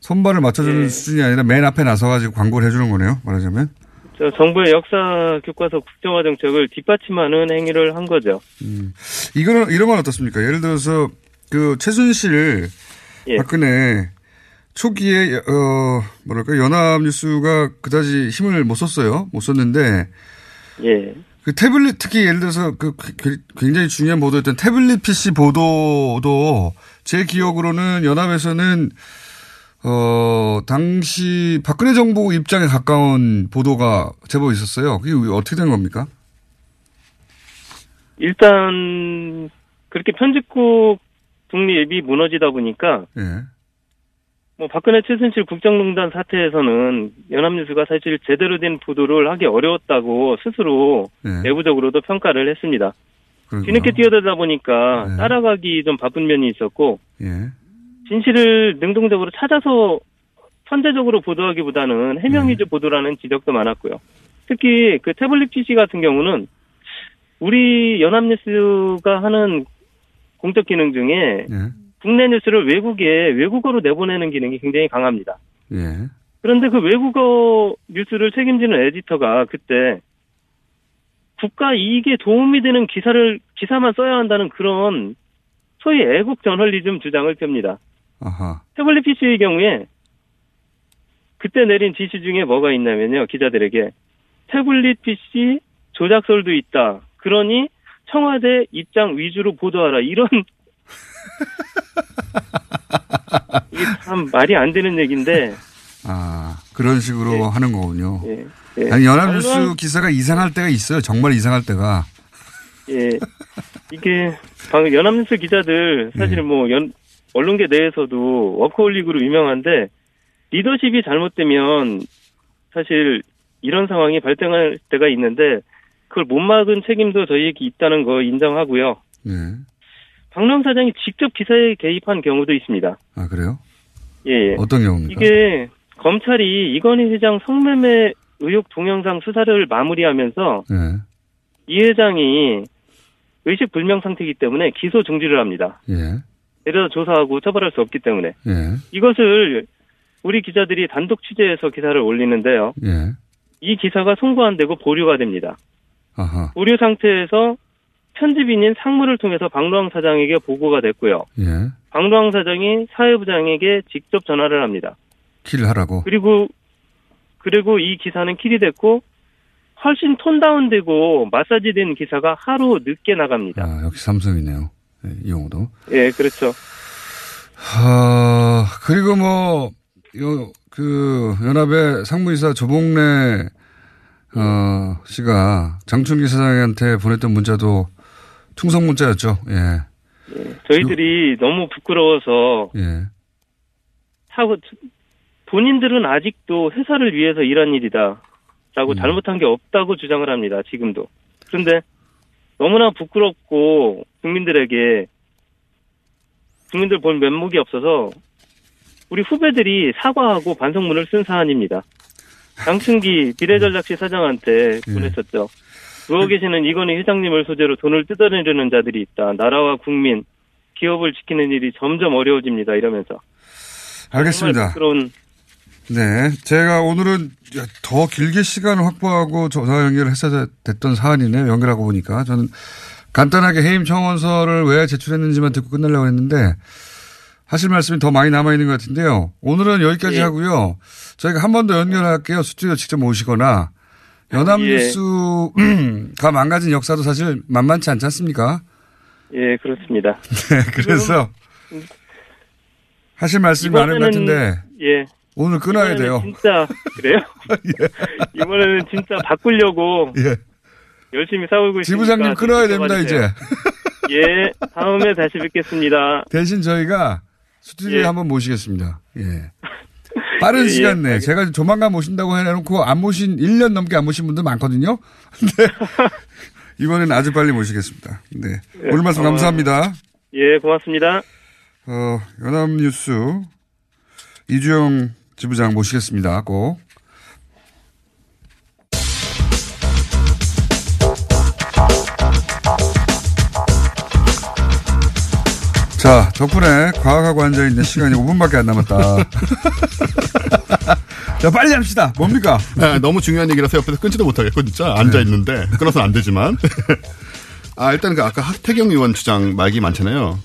[0.00, 0.88] 손발을 맞춰주는 예.
[0.88, 3.20] 수준이 아니라 맨 앞에 나서가지고 광고를 해주는 거네요.
[3.24, 3.70] 말하자면.
[4.18, 8.40] 저 정부의 역사 교과서 국정화 정책을 뒷받침하는 행위를 한 거죠.
[8.62, 8.92] 음.
[9.36, 10.42] 이거는, 이런 건 어떻습니까?
[10.42, 11.08] 예를 들어서,
[11.50, 12.68] 그, 최순실,
[13.28, 13.36] 예.
[13.36, 14.10] 박근혜,
[14.74, 19.28] 초기에, 어, 뭐랄까, 연합뉴스가 그다지 힘을 못 썼어요.
[19.32, 20.08] 못 썼는데,
[20.84, 21.14] 예.
[21.44, 28.04] 그 태블릿 특히 예를 들어서 그 그- 굉장히 중요한 보도였던 태블릿 PC 보도도 제 기억으로는
[28.04, 28.90] 연합에서는
[29.84, 34.98] 어 당시 박근혜 정부 입장에 가까운 보도가 제법 있었어요.
[34.98, 36.06] 그게 어떻게 된 겁니까?
[38.18, 39.50] 일단
[39.88, 40.98] 그렇게 편집국
[41.48, 43.44] 독립이 무너지다 보니까 예.
[44.56, 51.42] 뭐 박근혜 최순실 국정농단 사태에서는 연합뉴스가 사실 제대로 된 보도를 하기 어려웠다고 스스로 예.
[51.42, 52.92] 내부적으로도 평가를 했습니다.
[53.46, 53.66] 그렇구나.
[53.66, 57.50] 뒤늦게 뛰어들다 보니까 따라가기 좀 바쁜 면이 있었고 예.
[58.08, 60.00] 진실을 능동적으로 찾아서
[60.68, 64.00] 선제적으로 보도하기보다는 해명 위주 보도라는 지적도 많았고요.
[64.46, 66.46] 특히 그 태블릿 PC 같은 경우는
[67.40, 69.64] 우리 연합뉴스가 하는
[70.38, 71.54] 공적 기능 중에 예.
[72.00, 75.38] 국내 뉴스를 외국에 외국어로 내보내는 기능이 굉장히 강합니다.
[75.72, 76.08] 예.
[76.42, 80.00] 그런데 그 외국어 뉴스를 책임지는 에디터가 그때
[81.40, 85.14] 국가 이익에 도움이 되는 기사를 기사만 써야 한다는 그런
[85.78, 87.78] 소위 애국 저널리즘 주장을 펴니다.
[88.20, 88.60] 아하.
[88.74, 89.86] 태블릿 PC의 경우에
[91.38, 93.26] 그때 내린 지시 중에 뭐가 있냐면요.
[93.26, 93.90] 기자들에게
[94.48, 95.60] 태블릿 PC
[95.92, 97.00] 조작설도 있다.
[97.18, 97.68] 그러니
[98.10, 100.00] 청와대 입장 위주로 보도하라.
[100.00, 100.26] 이런
[103.70, 105.54] 이게 참 말이 안 되는 얘기인데
[106.04, 108.20] 아 그런 식으로 하는 거군요.
[108.26, 108.46] 예,
[108.78, 108.90] 예.
[108.90, 111.00] 아니 연합뉴스 기사가 이상할 때가 있어요.
[111.00, 112.04] 정말 이상할 때가.
[112.90, 113.10] 예.
[113.92, 114.36] 이게
[114.70, 116.92] 방금 연합뉴스 기자들 사실 뭐 연,
[117.38, 119.88] 언론계 내에서도 워커홀릭으로 유명한데
[120.50, 122.00] 리더십이 잘못되면
[122.72, 123.22] 사실
[123.62, 125.60] 이런 상황이 발생할 때가 있는데
[126.08, 128.96] 그걸 못 막은 책임도 저희에게 있다는 거 인정하고요.
[129.24, 129.32] 네.
[130.30, 132.96] 박명 사장이 직접 기사에 개입한 경우도 있습니다.
[133.16, 133.58] 아, 그래요?
[134.26, 134.56] 예, 예.
[134.58, 135.24] 어떤 경우입니까?
[135.24, 135.68] 이게
[135.98, 140.76] 검찰이 이건희 회장 성매매 의혹 동영상 수사를 마무리하면서 네.
[141.66, 142.64] 이 회장이
[143.44, 145.80] 의식 불명 상태이기 때문에 기소 중지를 합니다.
[145.88, 145.94] 예.
[146.70, 148.52] 데려다 조사하고 처벌할 수 없기 때문에 예.
[148.92, 149.66] 이것을
[150.22, 152.74] 우리 기자들이 단독 취재해서 기사를 올리는데요.
[152.84, 153.12] 예.
[153.60, 155.56] 이 기사가 송고 안 되고 보류가 됩니다.
[156.16, 156.50] 아하.
[156.54, 157.56] 보류 상태에서
[158.14, 161.24] 편집인인 상무를 통해서 박노왕 사장에게 보고가 됐고요.
[161.38, 161.44] 예.
[161.90, 164.96] 박노왕 사장이 사회부장에게 직접 전화를 합니다.
[165.44, 166.02] 킬을 하라고.
[166.02, 166.48] 그리고
[167.38, 169.02] 그리고 이 기사는 킬이 됐고
[169.84, 173.64] 훨씬 톤 다운되고 마사지된 기사가 하루 늦게 나갑니다.
[173.64, 174.70] 아, 역시 삼성이네요.
[175.06, 175.68] 예, 이 경우도.
[175.92, 176.52] 예, 그렇죠.
[177.54, 179.70] 하, 그리고 뭐,
[180.16, 183.48] 요, 그, 연합의 상무이사 조봉래,
[184.36, 187.86] 어, 씨가 장충기 사장한테 보냈던 문자도
[188.56, 189.38] 충성 문자였죠.
[189.48, 189.80] 예.
[190.68, 193.06] 저희들이 너무 부끄러워서 예.
[194.34, 194.56] 사고
[195.46, 198.20] 본인들은 아직도 회사를 위해서 일한 일이다.
[198.74, 200.60] 라고 잘못한 게 없다고 주장을 합니다.
[200.70, 201.08] 지금도.
[201.48, 201.80] 그런데
[202.58, 205.06] 너무나 부끄럽고 국민들에게
[206.70, 208.10] 국민들 본 면목이 없어서
[209.10, 211.82] 우리 후배들이 사과하고 반성문을 쓴 사안입니다.
[212.64, 215.48] 장충기 비례전략시 사장한테 보냈었죠.
[216.08, 219.34] 누워 계시는 이건희 회장님을 소재로 돈을 뜯어내려는 자들이 있다.
[219.36, 220.24] 나라와 국민,
[220.74, 222.74] 기업을 지키는 일이 점점 어려워집니다.
[222.74, 223.20] 이러면서.
[224.10, 224.72] 알겠습니다.
[224.72, 225.10] 그런
[225.90, 226.30] 네.
[226.44, 227.30] 제가 오늘은
[227.82, 231.48] 더 길게 시간을 확보하고 전화 연결을 했어야 됐던 사안이네요.
[231.48, 232.24] 연결하고 보니까.
[232.24, 232.48] 저는
[233.12, 236.54] 간단하게 해임 청원서를 왜 제출했는지만 듣고 끝내려고 했는데
[237.46, 239.32] 하실 말씀이 더 많이 남아있는 것 같은데요.
[239.40, 240.20] 오늘은 여기까지 예.
[240.20, 240.76] 하고요.
[241.16, 242.42] 저희가 한 번 더 연결할게요.
[242.42, 243.70] 스튜디오 직접 모시거나
[244.34, 245.52] 연합뉴스가
[246.32, 248.60] 망가진 역사도 사실 만만치 않지 않습니까?
[249.32, 250.18] 예, 그렇습니다.
[250.50, 250.62] 네.
[250.74, 251.30] 그래서
[253.14, 255.06] 하실 말씀이 많은 것 같은데 예.
[255.40, 256.20] 오늘 끊어야 돼요.
[256.24, 256.66] 진짜
[256.96, 257.20] 그래요?
[258.34, 260.36] 이번에는 진짜 바꾸려고 예.
[261.12, 261.84] 열심히 싸우고 있습니다.
[261.84, 263.16] 지부장님 끊어야 됩니다, 이제.
[264.10, 266.24] 예, 다음에 다시 뵙겠습니다.
[266.30, 267.22] 대신 저희가
[267.60, 268.04] 스튜디오에 예.
[268.04, 269.00] 한번 모시겠습니다.
[269.18, 269.52] 예.
[270.40, 274.26] 빠른 예, 시간 예, 내에 제가 조만간 모신다고 해놓고 안 모신 1년 넘게 안 모신
[274.26, 274.98] 분들 많거든요.
[275.38, 275.72] 근데
[276.80, 278.22] 이번에는 아주 빨리 모시겠습니다.
[278.34, 278.60] 네.
[278.82, 279.92] 예, 오늘 말씀 어, 감사합니다.
[280.34, 281.22] 예, 고맙습니다.
[281.86, 283.12] 어, 연합뉴스
[284.48, 286.42] 이주영 지부장 모시겠습니다.
[286.42, 286.80] 꼭.
[295.98, 298.96] 자, 덕분에 과학하고 앉아있는 시간이 5분밖에 안 남았다.
[301.38, 302.12] 자, 빨리 합시다.
[302.16, 302.58] 뭡니까?
[302.80, 304.94] 아, 너무 중요한 얘기라서 옆에서 끊지도 못하겠고, 진짜.
[304.96, 305.66] 앉아있는데.
[305.78, 306.56] 끊어서는 안 되지만.
[307.76, 310.38] 아, 일단 그 아까 하태경 의원 주장 말기 많잖아요.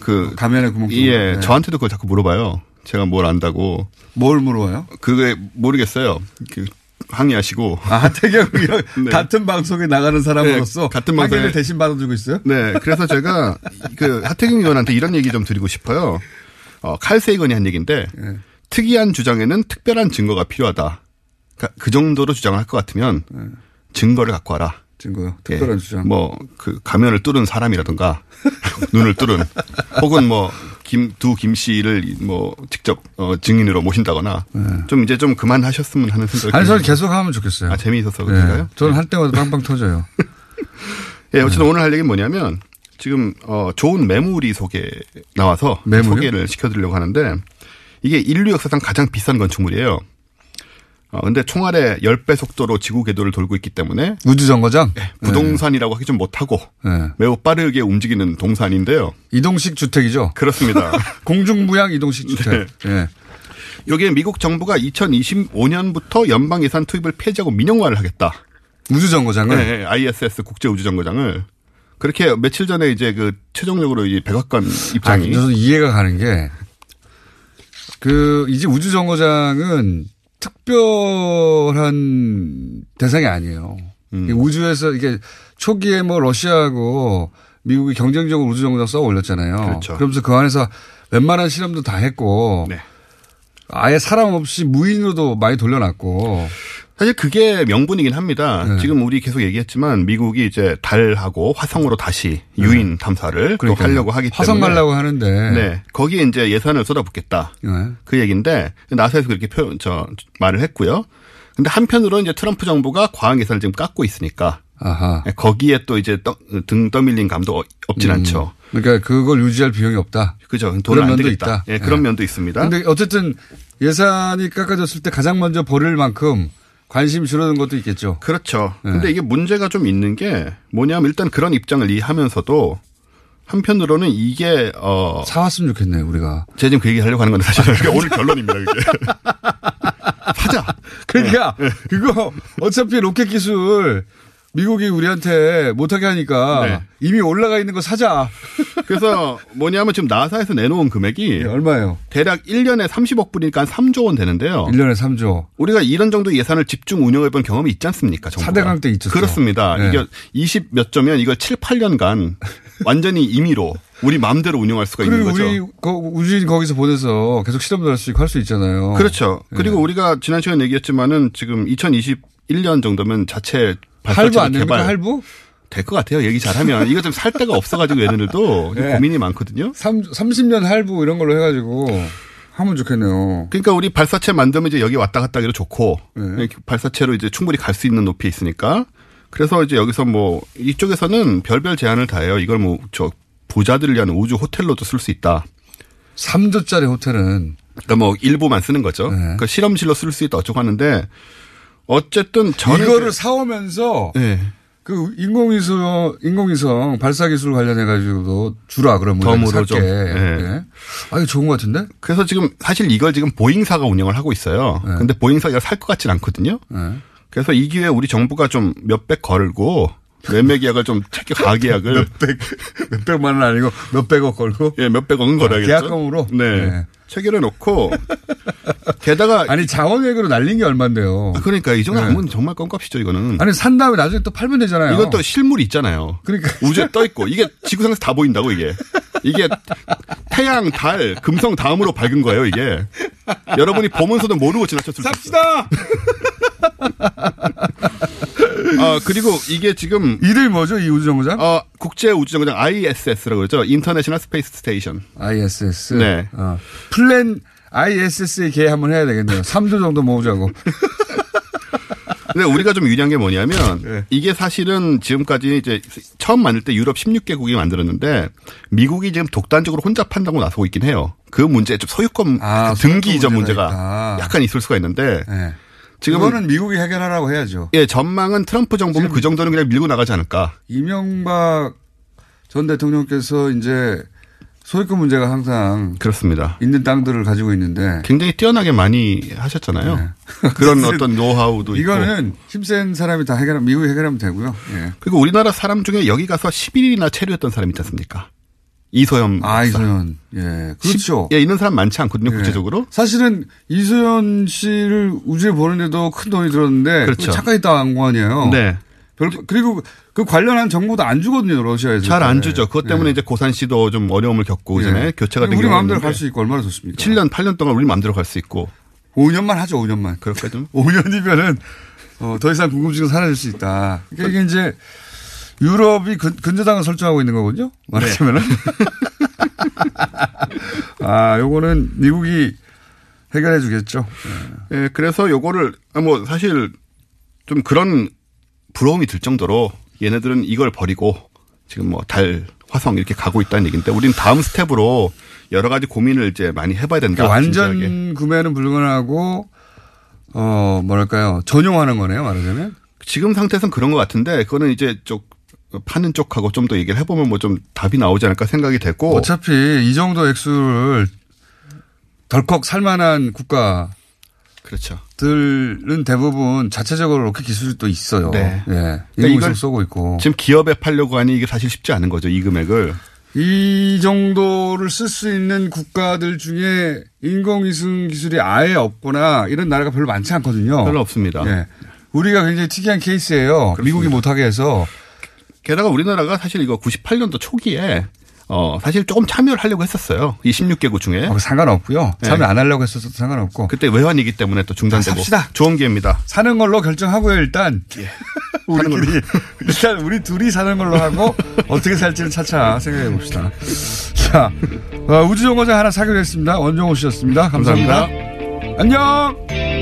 [0.00, 0.32] 그.
[0.36, 0.90] 가면의 구멍.
[0.92, 1.40] 예, 네.
[1.40, 2.60] 저한테도 그걸 자꾸 물어봐요.
[2.84, 3.88] 제가 뭘 안다고.
[4.14, 4.86] 뭘 물어봐요?
[5.00, 6.20] 그게 모르겠어요.
[6.52, 6.64] 그
[7.08, 7.80] 항의하시고.
[7.84, 9.10] 아, 하태경 의원 네.
[9.10, 12.38] 같은 방송에 나가는 사람으로서 네, 같은 방송에- 대신 받아주고 있어요?
[12.44, 13.58] 네, 그래서 제가
[13.96, 16.20] 그 하태경 의원한테 이런 얘기 좀 드리고 싶어요.
[16.82, 18.36] 어, 칼세이건이 한 얘기인데 네.
[18.70, 21.00] 특이한 주장에는 특별한 증거가 필요하다.
[21.56, 23.22] 그러니까 그 정도로 주장을 할 것 같으면
[23.92, 24.74] 증거를 갖고 와라.
[24.98, 25.36] 증거요.
[25.44, 26.08] 특별한 주장.
[26.08, 28.22] 뭐 그 가면을 뚫은 사람이라든가
[28.92, 29.44] 눈을 뚫은
[30.02, 30.50] 혹은 뭐
[30.94, 34.44] 김두 김 씨를 뭐 직접 어, 증인으로 모신다거나
[34.86, 36.56] 좀 이제 좀 그만하셨으면 하는 생각이 네.
[36.58, 36.82] 아니, 저는.
[36.82, 37.72] 계속 하면 좋겠어요.
[37.72, 38.24] 아 재미있어서 네.
[38.26, 38.68] 그런가요?
[38.76, 40.06] 저는 할 때마다 빵빵 터져요.
[41.34, 42.60] 예, 어쨌든 오늘 할 얘기는 뭐냐면
[42.98, 44.88] 지금 어 좋은 매물이 소개
[45.34, 46.14] 나와서 매물이요?
[46.14, 47.34] 소개를 시켜드리려고 하는데
[48.02, 49.98] 이게 인류 역사상 가장 비싼 건축물이에요.
[51.14, 54.92] 어 근데 총알의 10배 속도로 지구 궤도를 돌고 있기 때문에 우주 정거장?
[55.22, 57.08] 부동산이라고 하기 좀 못하고 네.
[57.18, 59.14] 매우 빠르게 움직이는 동산인데요.
[59.30, 60.32] 이동식 주택이죠?
[60.34, 60.90] 그렇습니다.
[61.22, 62.66] 공중부양 이동식 주택.
[62.86, 63.08] 예.
[63.86, 68.32] 여기에 미국 정부가 2025년부터 연방 예산 투입을 폐지하고 민영화를 하겠다.
[68.90, 69.56] 우주 정거장을?
[69.56, 71.44] 네, ISS 국제 우주 정거장을
[71.98, 74.64] 그렇게 며칠 전에 이제 그 최종적으로 이 백악관
[74.96, 76.50] 입장이 저는 이해가 가는 게,
[78.00, 80.06] 그, 이제 우주 정거장은
[80.44, 81.84] 특별한
[82.98, 83.76] 대상이 아니에요.
[84.12, 84.28] 음.
[84.28, 85.18] 이 우주에서 이게
[85.56, 87.30] 초기에 뭐 러시아하고
[87.62, 89.56] 미국이 경쟁적으로 우주 정거장 써 올렸잖아요.
[89.56, 89.96] 그렇죠.
[89.98, 90.68] 러면서그 안에서
[91.10, 92.78] 웬만한 실험도 다 했고, 네.
[93.68, 96.46] 아예 사람 없이 무인으로도 많이 돌려놨고,
[96.96, 98.64] 사실 그게 명분이긴 합니다.
[98.68, 98.78] 네.
[98.78, 103.88] 지금 우리 계속 얘기했지만 미국이 이제 달하고 화성으로 다시 유인 탐사를 또 그러니까요.
[103.88, 105.50] 하려고 하기 때문에 화성 가려고 하는데.
[105.50, 105.82] 네.
[105.92, 107.52] 거기에 이제 예산을 쏟아붓겠다.
[107.62, 107.70] 네.
[108.04, 110.06] 그 얘기인데 나사에서 그렇게 표, 저
[110.38, 111.04] 말을 했고요.
[111.56, 115.22] 근데 한편으로는 이제 트럼프 정부가 과학 예산을 지금 깎고 있으니까 아하.
[115.26, 116.36] 예, 거기에 또 이제 떠,
[116.66, 118.14] 등 떠밀린 감도 어- 없진 음.
[118.16, 118.52] 않죠.
[118.70, 120.36] 그러니까 그걸 유지할 비용이 없다.
[120.48, 120.76] 그죠.
[120.84, 121.28] 그런 면도.
[121.28, 121.64] 있다.
[121.68, 122.02] 예, 그런 예.
[122.02, 122.60] 면도 있습니다.
[122.60, 123.34] 근데 어쨌든
[123.80, 126.50] 예산이 깎아졌을 때 가장 먼저 버릴 만큼
[126.94, 128.18] 관심이 줄어든 것도 있겠죠.
[128.20, 128.72] 그렇죠.
[128.82, 128.92] 네.
[128.92, 132.78] 근데 이게 문제가 좀 있는 게 뭐냐면 일단 그런 입장을 이해하면서도
[133.46, 136.46] 한편으로는 이게 어 사왔으면 좋겠네요, 우리가.
[136.56, 138.80] 제가 지금 그 얘기 하려고 하는 건데 사실은 그게 오늘 결론입니다, 그게.
[140.36, 140.64] 사자.
[141.08, 141.56] 그러니까
[141.90, 144.04] 그거 어차피 로켓 기술
[144.56, 146.80] 미국이 우리한테 못하게 하니까 네.
[147.00, 148.28] 이미 올라가 있는 거 사자.
[148.86, 151.98] 그래서 뭐냐면 지금 나사에서 내놓은 금액이 네, 얼마예요?
[152.08, 154.66] 대략 1년에 30억 불이니까 한 3조 원 되는데요.
[154.66, 155.46] 1년에 3조.
[155.56, 158.30] 우리가 이런 정도 예산을 집중 운영해 본 경험이 있지 않습니까?
[158.30, 158.52] 정부가.
[158.52, 159.10] 4대강 때 있었죠.
[159.10, 159.76] 그렇습니다.
[159.76, 159.88] 네.
[159.88, 162.36] 이게 20 몇 조면 이걸 7, 8년간
[162.84, 165.44] 완전히 임의로 우리 마음대로 운영할 수가 있는 거죠.
[165.44, 168.92] 우리 거- 우주인 거기서 보내서 계속 실험도 할 수 있고 할 수 있잖아요.
[168.94, 169.40] 그렇죠.
[169.50, 169.56] 네.
[169.56, 173.74] 그리고 우리가 지난 시간에 얘기했지만은 지금 2021년 정도면 자체
[174.04, 174.86] 할부 안 됩니까?
[174.86, 175.22] 할부?
[175.70, 176.22] 될 것 같아요.
[176.22, 178.92] 얘기 잘하면 이거 좀 살 데가 없어가지고 얘네들도 네.
[178.92, 179.72] 고민이 많거든요.
[179.74, 181.88] 3, 30년 할부 이런 걸로 해가지고
[182.52, 183.48] 하면 좋겠네요.
[183.50, 186.46] 그러니까 우리 발사체 만들면 이제 여기 왔다 갔다 하기도 좋고 네.
[186.66, 188.84] 발사체로 이제 충분히 갈 수 있는 높이에 있으니까
[189.30, 192.38] 그래서 이제 여기서 뭐 이쪽에서는 별별 제한을 다 해요.
[192.38, 193.10] 이걸 뭐저
[193.48, 195.44] 부자들을 위한 우주 호텔로도 쓸 수 있다.
[196.14, 199.10] 3조짜리 호텔은 그러니까 뭐 일부만 쓰는 거죠.
[199.10, 199.16] 네.
[199.18, 201.08] 그러니까 실험실로 쓸 수 있다 어쩌고 하는데
[201.86, 204.40] 어쨌든 이거를 이제- 사오면서 네.
[204.82, 209.64] 그 인공위성 인공위성 발사 기술 관련해 가지고도 주라 그러면 덤으로.
[209.64, 209.80] 좀.
[209.80, 209.86] 네.
[209.86, 210.64] 예.
[211.10, 211.86] 아 이거 좋은 것 같은데?
[212.00, 214.82] 그래서 지금 사실 이걸 지금 보잉사가 운영을 하고 있어요.
[214.84, 214.94] 네.
[214.98, 216.58] 근데 보잉사가 살 것 같진 않거든요.
[217.30, 219.90] 그래서 이 기회에 우리 정부가 좀 몇백 걸고
[220.30, 222.38] 매매 계약을 좀 체결 가계약을 몇백
[222.90, 225.66] 몇백만 원 아니고 몇백억 걸고 예 몇백억은 걸어야겠죠.
[225.66, 226.86] 계약금으로 네.
[227.14, 227.20] 네.
[227.20, 227.92] 체결해 놓고
[229.00, 231.34] 게다가 아니 자원외교로 날린 게 얼마인데요?
[231.42, 232.06] 그러니까 이 정도 네.
[232.08, 233.38] 하면 정말 껌값이죠 이거는.
[233.40, 234.94] 아니 산 다음에 나중에 또 팔면 되잖아요.
[234.94, 236.18] 이건 또 실물이 있잖아요.
[236.24, 238.74] 그러니까 우주에 떠 있고 이게 지구상에서 다 보인다고 이게.
[239.22, 239.48] 이게
[240.30, 242.86] 태양, 달, 금성 다음으로 밝은 거예요 이게.
[243.56, 245.02] 여러분이 보면서도 모르고 지나쳤을.
[245.02, 245.68] 삽시다.
[248.84, 251.40] 아 그리고 이게 지금 이름이 뭐죠 이 우주정거장?
[251.40, 253.64] 어 국제 우주정거장 ISS라고 그러죠.
[253.64, 255.02] International Space Station.
[255.18, 255.94] ISS.
[255.94, 256.28] 네.
[256.32, 256.58] 어.
[256.90, 259.42] 플랜 ISS의 계 한번 해야 되겠네요.
[259.42, 260.50] 3조 정도 모으자고.
[262.32, 264.04] 근데 우리가 좀 유리한 게 뭐냐면 네.
[264.10, 265.80] 이게 사실은 지금까지 이제
[266.18, 268.28] 처음 만들 때 유럽 16개국이 만들었는데
[268.70, 271.14] 미국이 지금 독단적으로 혼자 판다고 나서고 있긴 해요.
[271.30, 274.24] 그 문제 좀 소유권 아, 그 등기 이전 문제가 문제가 있다.
[274.24, 275.54] 약간 있을 수가 있는데 네.
[276.04, 277.70] 지금 이거는 미국이 해결하라고 해야죠.
[277.72, 280.52] 예 전망은 트럼프 정부는 그 정도는 그냥 밀고 나가지 않을까.
[280.68, 281.72] 이명박
[282.46, 284.02] 전 대통령께서 이제
[284.64, 286.58] 소유권 문제가 항상 그렇습니다.
[286.60, 290.10] 있는 땅들을 가지고 있는데 굉장히 뛰어나게 많이 하셨잖아요.
[290.56, 291.80] 그런 어떤 노하우도 있고.
[291.82, 294.54] 이거는 힘센 사람이 다 해결하면 미국이 해결하면 되고요.
[294.74, 294.92] 예.
[295.00, 298.28] 그리고 우리나라 사람 중에 여기 가서 10일이나 체류했던 사람 있지 않습니까?
[298.96, 299.40] 이소연.
[299.42, 299.64] 아.
[299.64, 300.18] 이소연.
[300.36, 300.74] 예.
[300.80, 301.28] 그렇죠.
[301.32, 302.36] 예, 있는 사람 많지 않거든요, 예.
[302.36, 302.86] 국제적으로.
[302.90, 307.32] 사실은 이소연 씨를 우주에 보내는데도 큰 돈이 들었는데 그렇죠.
[307.32, 308.50] 착각이 당한 거 아니에요.
[308.52, 308.76] 네.
[309.16, 309.82] 별, 그리고
[310.12, 312.06] 그 관련한 정보도 안 주거든요, 러시아에서.
[312.06, 312.66] 잘 안 주죠.
[312.66, 314.88] 그것 때문에 이제 고산 씨도 좀 어려움을 겪고 예.
[314.88, 317.02] 이전에 교체가 된 우리 마음대로 갈 수 있고 얼마나 좋습니까?
[317.02, 318.68] 7년, 8년 동안 우리 마음대로 갈 수 있고.
[319.16, 320.18] 5년만 하죠, 5년만.
[320.20, 320.66] 그렇게 좀.
[320.74, 321.56] 5년이면은
[322.20, 324.02] 어, 더 이상 궁금증은 사라질 수 있다.
[324.10, 324.76] 그러니까 이게 이제
[325.60, 327.70] 유럽이 근, 근저당을 설정하고 있는 거군요.
[327.88, 328.40] 말하자면은.
[331.00, 332.54] 아, 요거는 미국이
[333.34, 334.06] 해결해 주겠죠.
[334.72, 336.72] 예, 그래서 요거를, 아, 뭐, 사실
[337.46, 338.08] 좀 그런
[338.72, 339.70] 부러움이 들 정도로
[340.02, 341.16] 얘네들은 이걸 버리고
[341.68, 345.12] 지금 뭐 달, 화성 이렇게 가고 있다는 얘기인데 우리는 다음 스텝으로
[345.52, 347.24] 여러 가지 고민을 이제 많이 해봐야 된다.
[347.24, 347.84] 그러니까 진지하게.
[347.84, 349.48] 완전 구매는 불가능하고
[350.34, 351.40] 어, 뭐랄까요.
[351.46, 352.74] 전용하는 거네요, 말하자면.
[353.04, 355.28] 지금 상태에서는 그런 것 같은데 그거는 이제 쪽
[355.84, 359.52] 파는 쪽하고 좀 더 얘기를 해보면 뭐 좀 답이 나오지 않을까 생각이 됐고 어차피
[359.88, 361.06] 이 정도 액수를
[362.28, 363.90] 덜컥 살만한 국가
[364.62, 364.98] 그렇죠.
[365.18, 368.30] 들은 대부분 자체적으로 로켓 기술이 또 있어요.
[368.30, 368.62] 네.
[368.68, 368.72] 예.
[369.14, 370.16] 그러니까 이걸 쏘고 있고.
[370.20, 372.94] 지금 기업에 팔려고 하니 이게 사실 쉽지 않은 거죠 이 금액을
[373.34, 380.32] 이 정도를 쓸 수 있는 국가들 중에 인공위성 기술이 아예 없거나 이런 나라가 별로 많지
[380.34, 380.84] 않거든요.
[380.84, 381.42] 별로 없습니다.
[381.46, 381.66] 예.
[382.12, 383.74] 우리가 굉장히 특이한 케이스예요.
[383.82, 384.86] 미국이 못하게 해서.
[385.64, 388.06] 게다가 우리나라가 사실 이거 98년도 초기에
[388.46, 390.36] 어 사실 조금 참여를 하려고 했었어요.
[390.42, 391.26] 이 16개국 중에.
[391.26, 392.12] 어, 상관없고요.
[392.20, 392.28] 네.
[392.28, 393.68] 참여 안 하려고 했어도 상관없고.
[393.68, 395.16] 그때 외환이기 때문에 또 중단되고.
[395.16, 395.48] 삽시다.
[395.54, 396.18] 좋은 기회입니다.
[396.26, 397.82] 사는 걸로 결정하고요, 일단.
[398.68, 399.20] 우리끼리.
[399.66, 401.34] 일단 우리 둘이 사는 걸로 하고
[401.68, 403.50] 어떻게 살지는 차차 생각해 봅시다.
[404.14, 404.50] 자,
[405.08, 406.58] 어, 우주정거장 하나 사기로 했습니다.
[406.58, 407.48] 원종호 씨였습니다.
[407.48, 408.08] 감사합니다.
[408.78, 409.73] 안녕!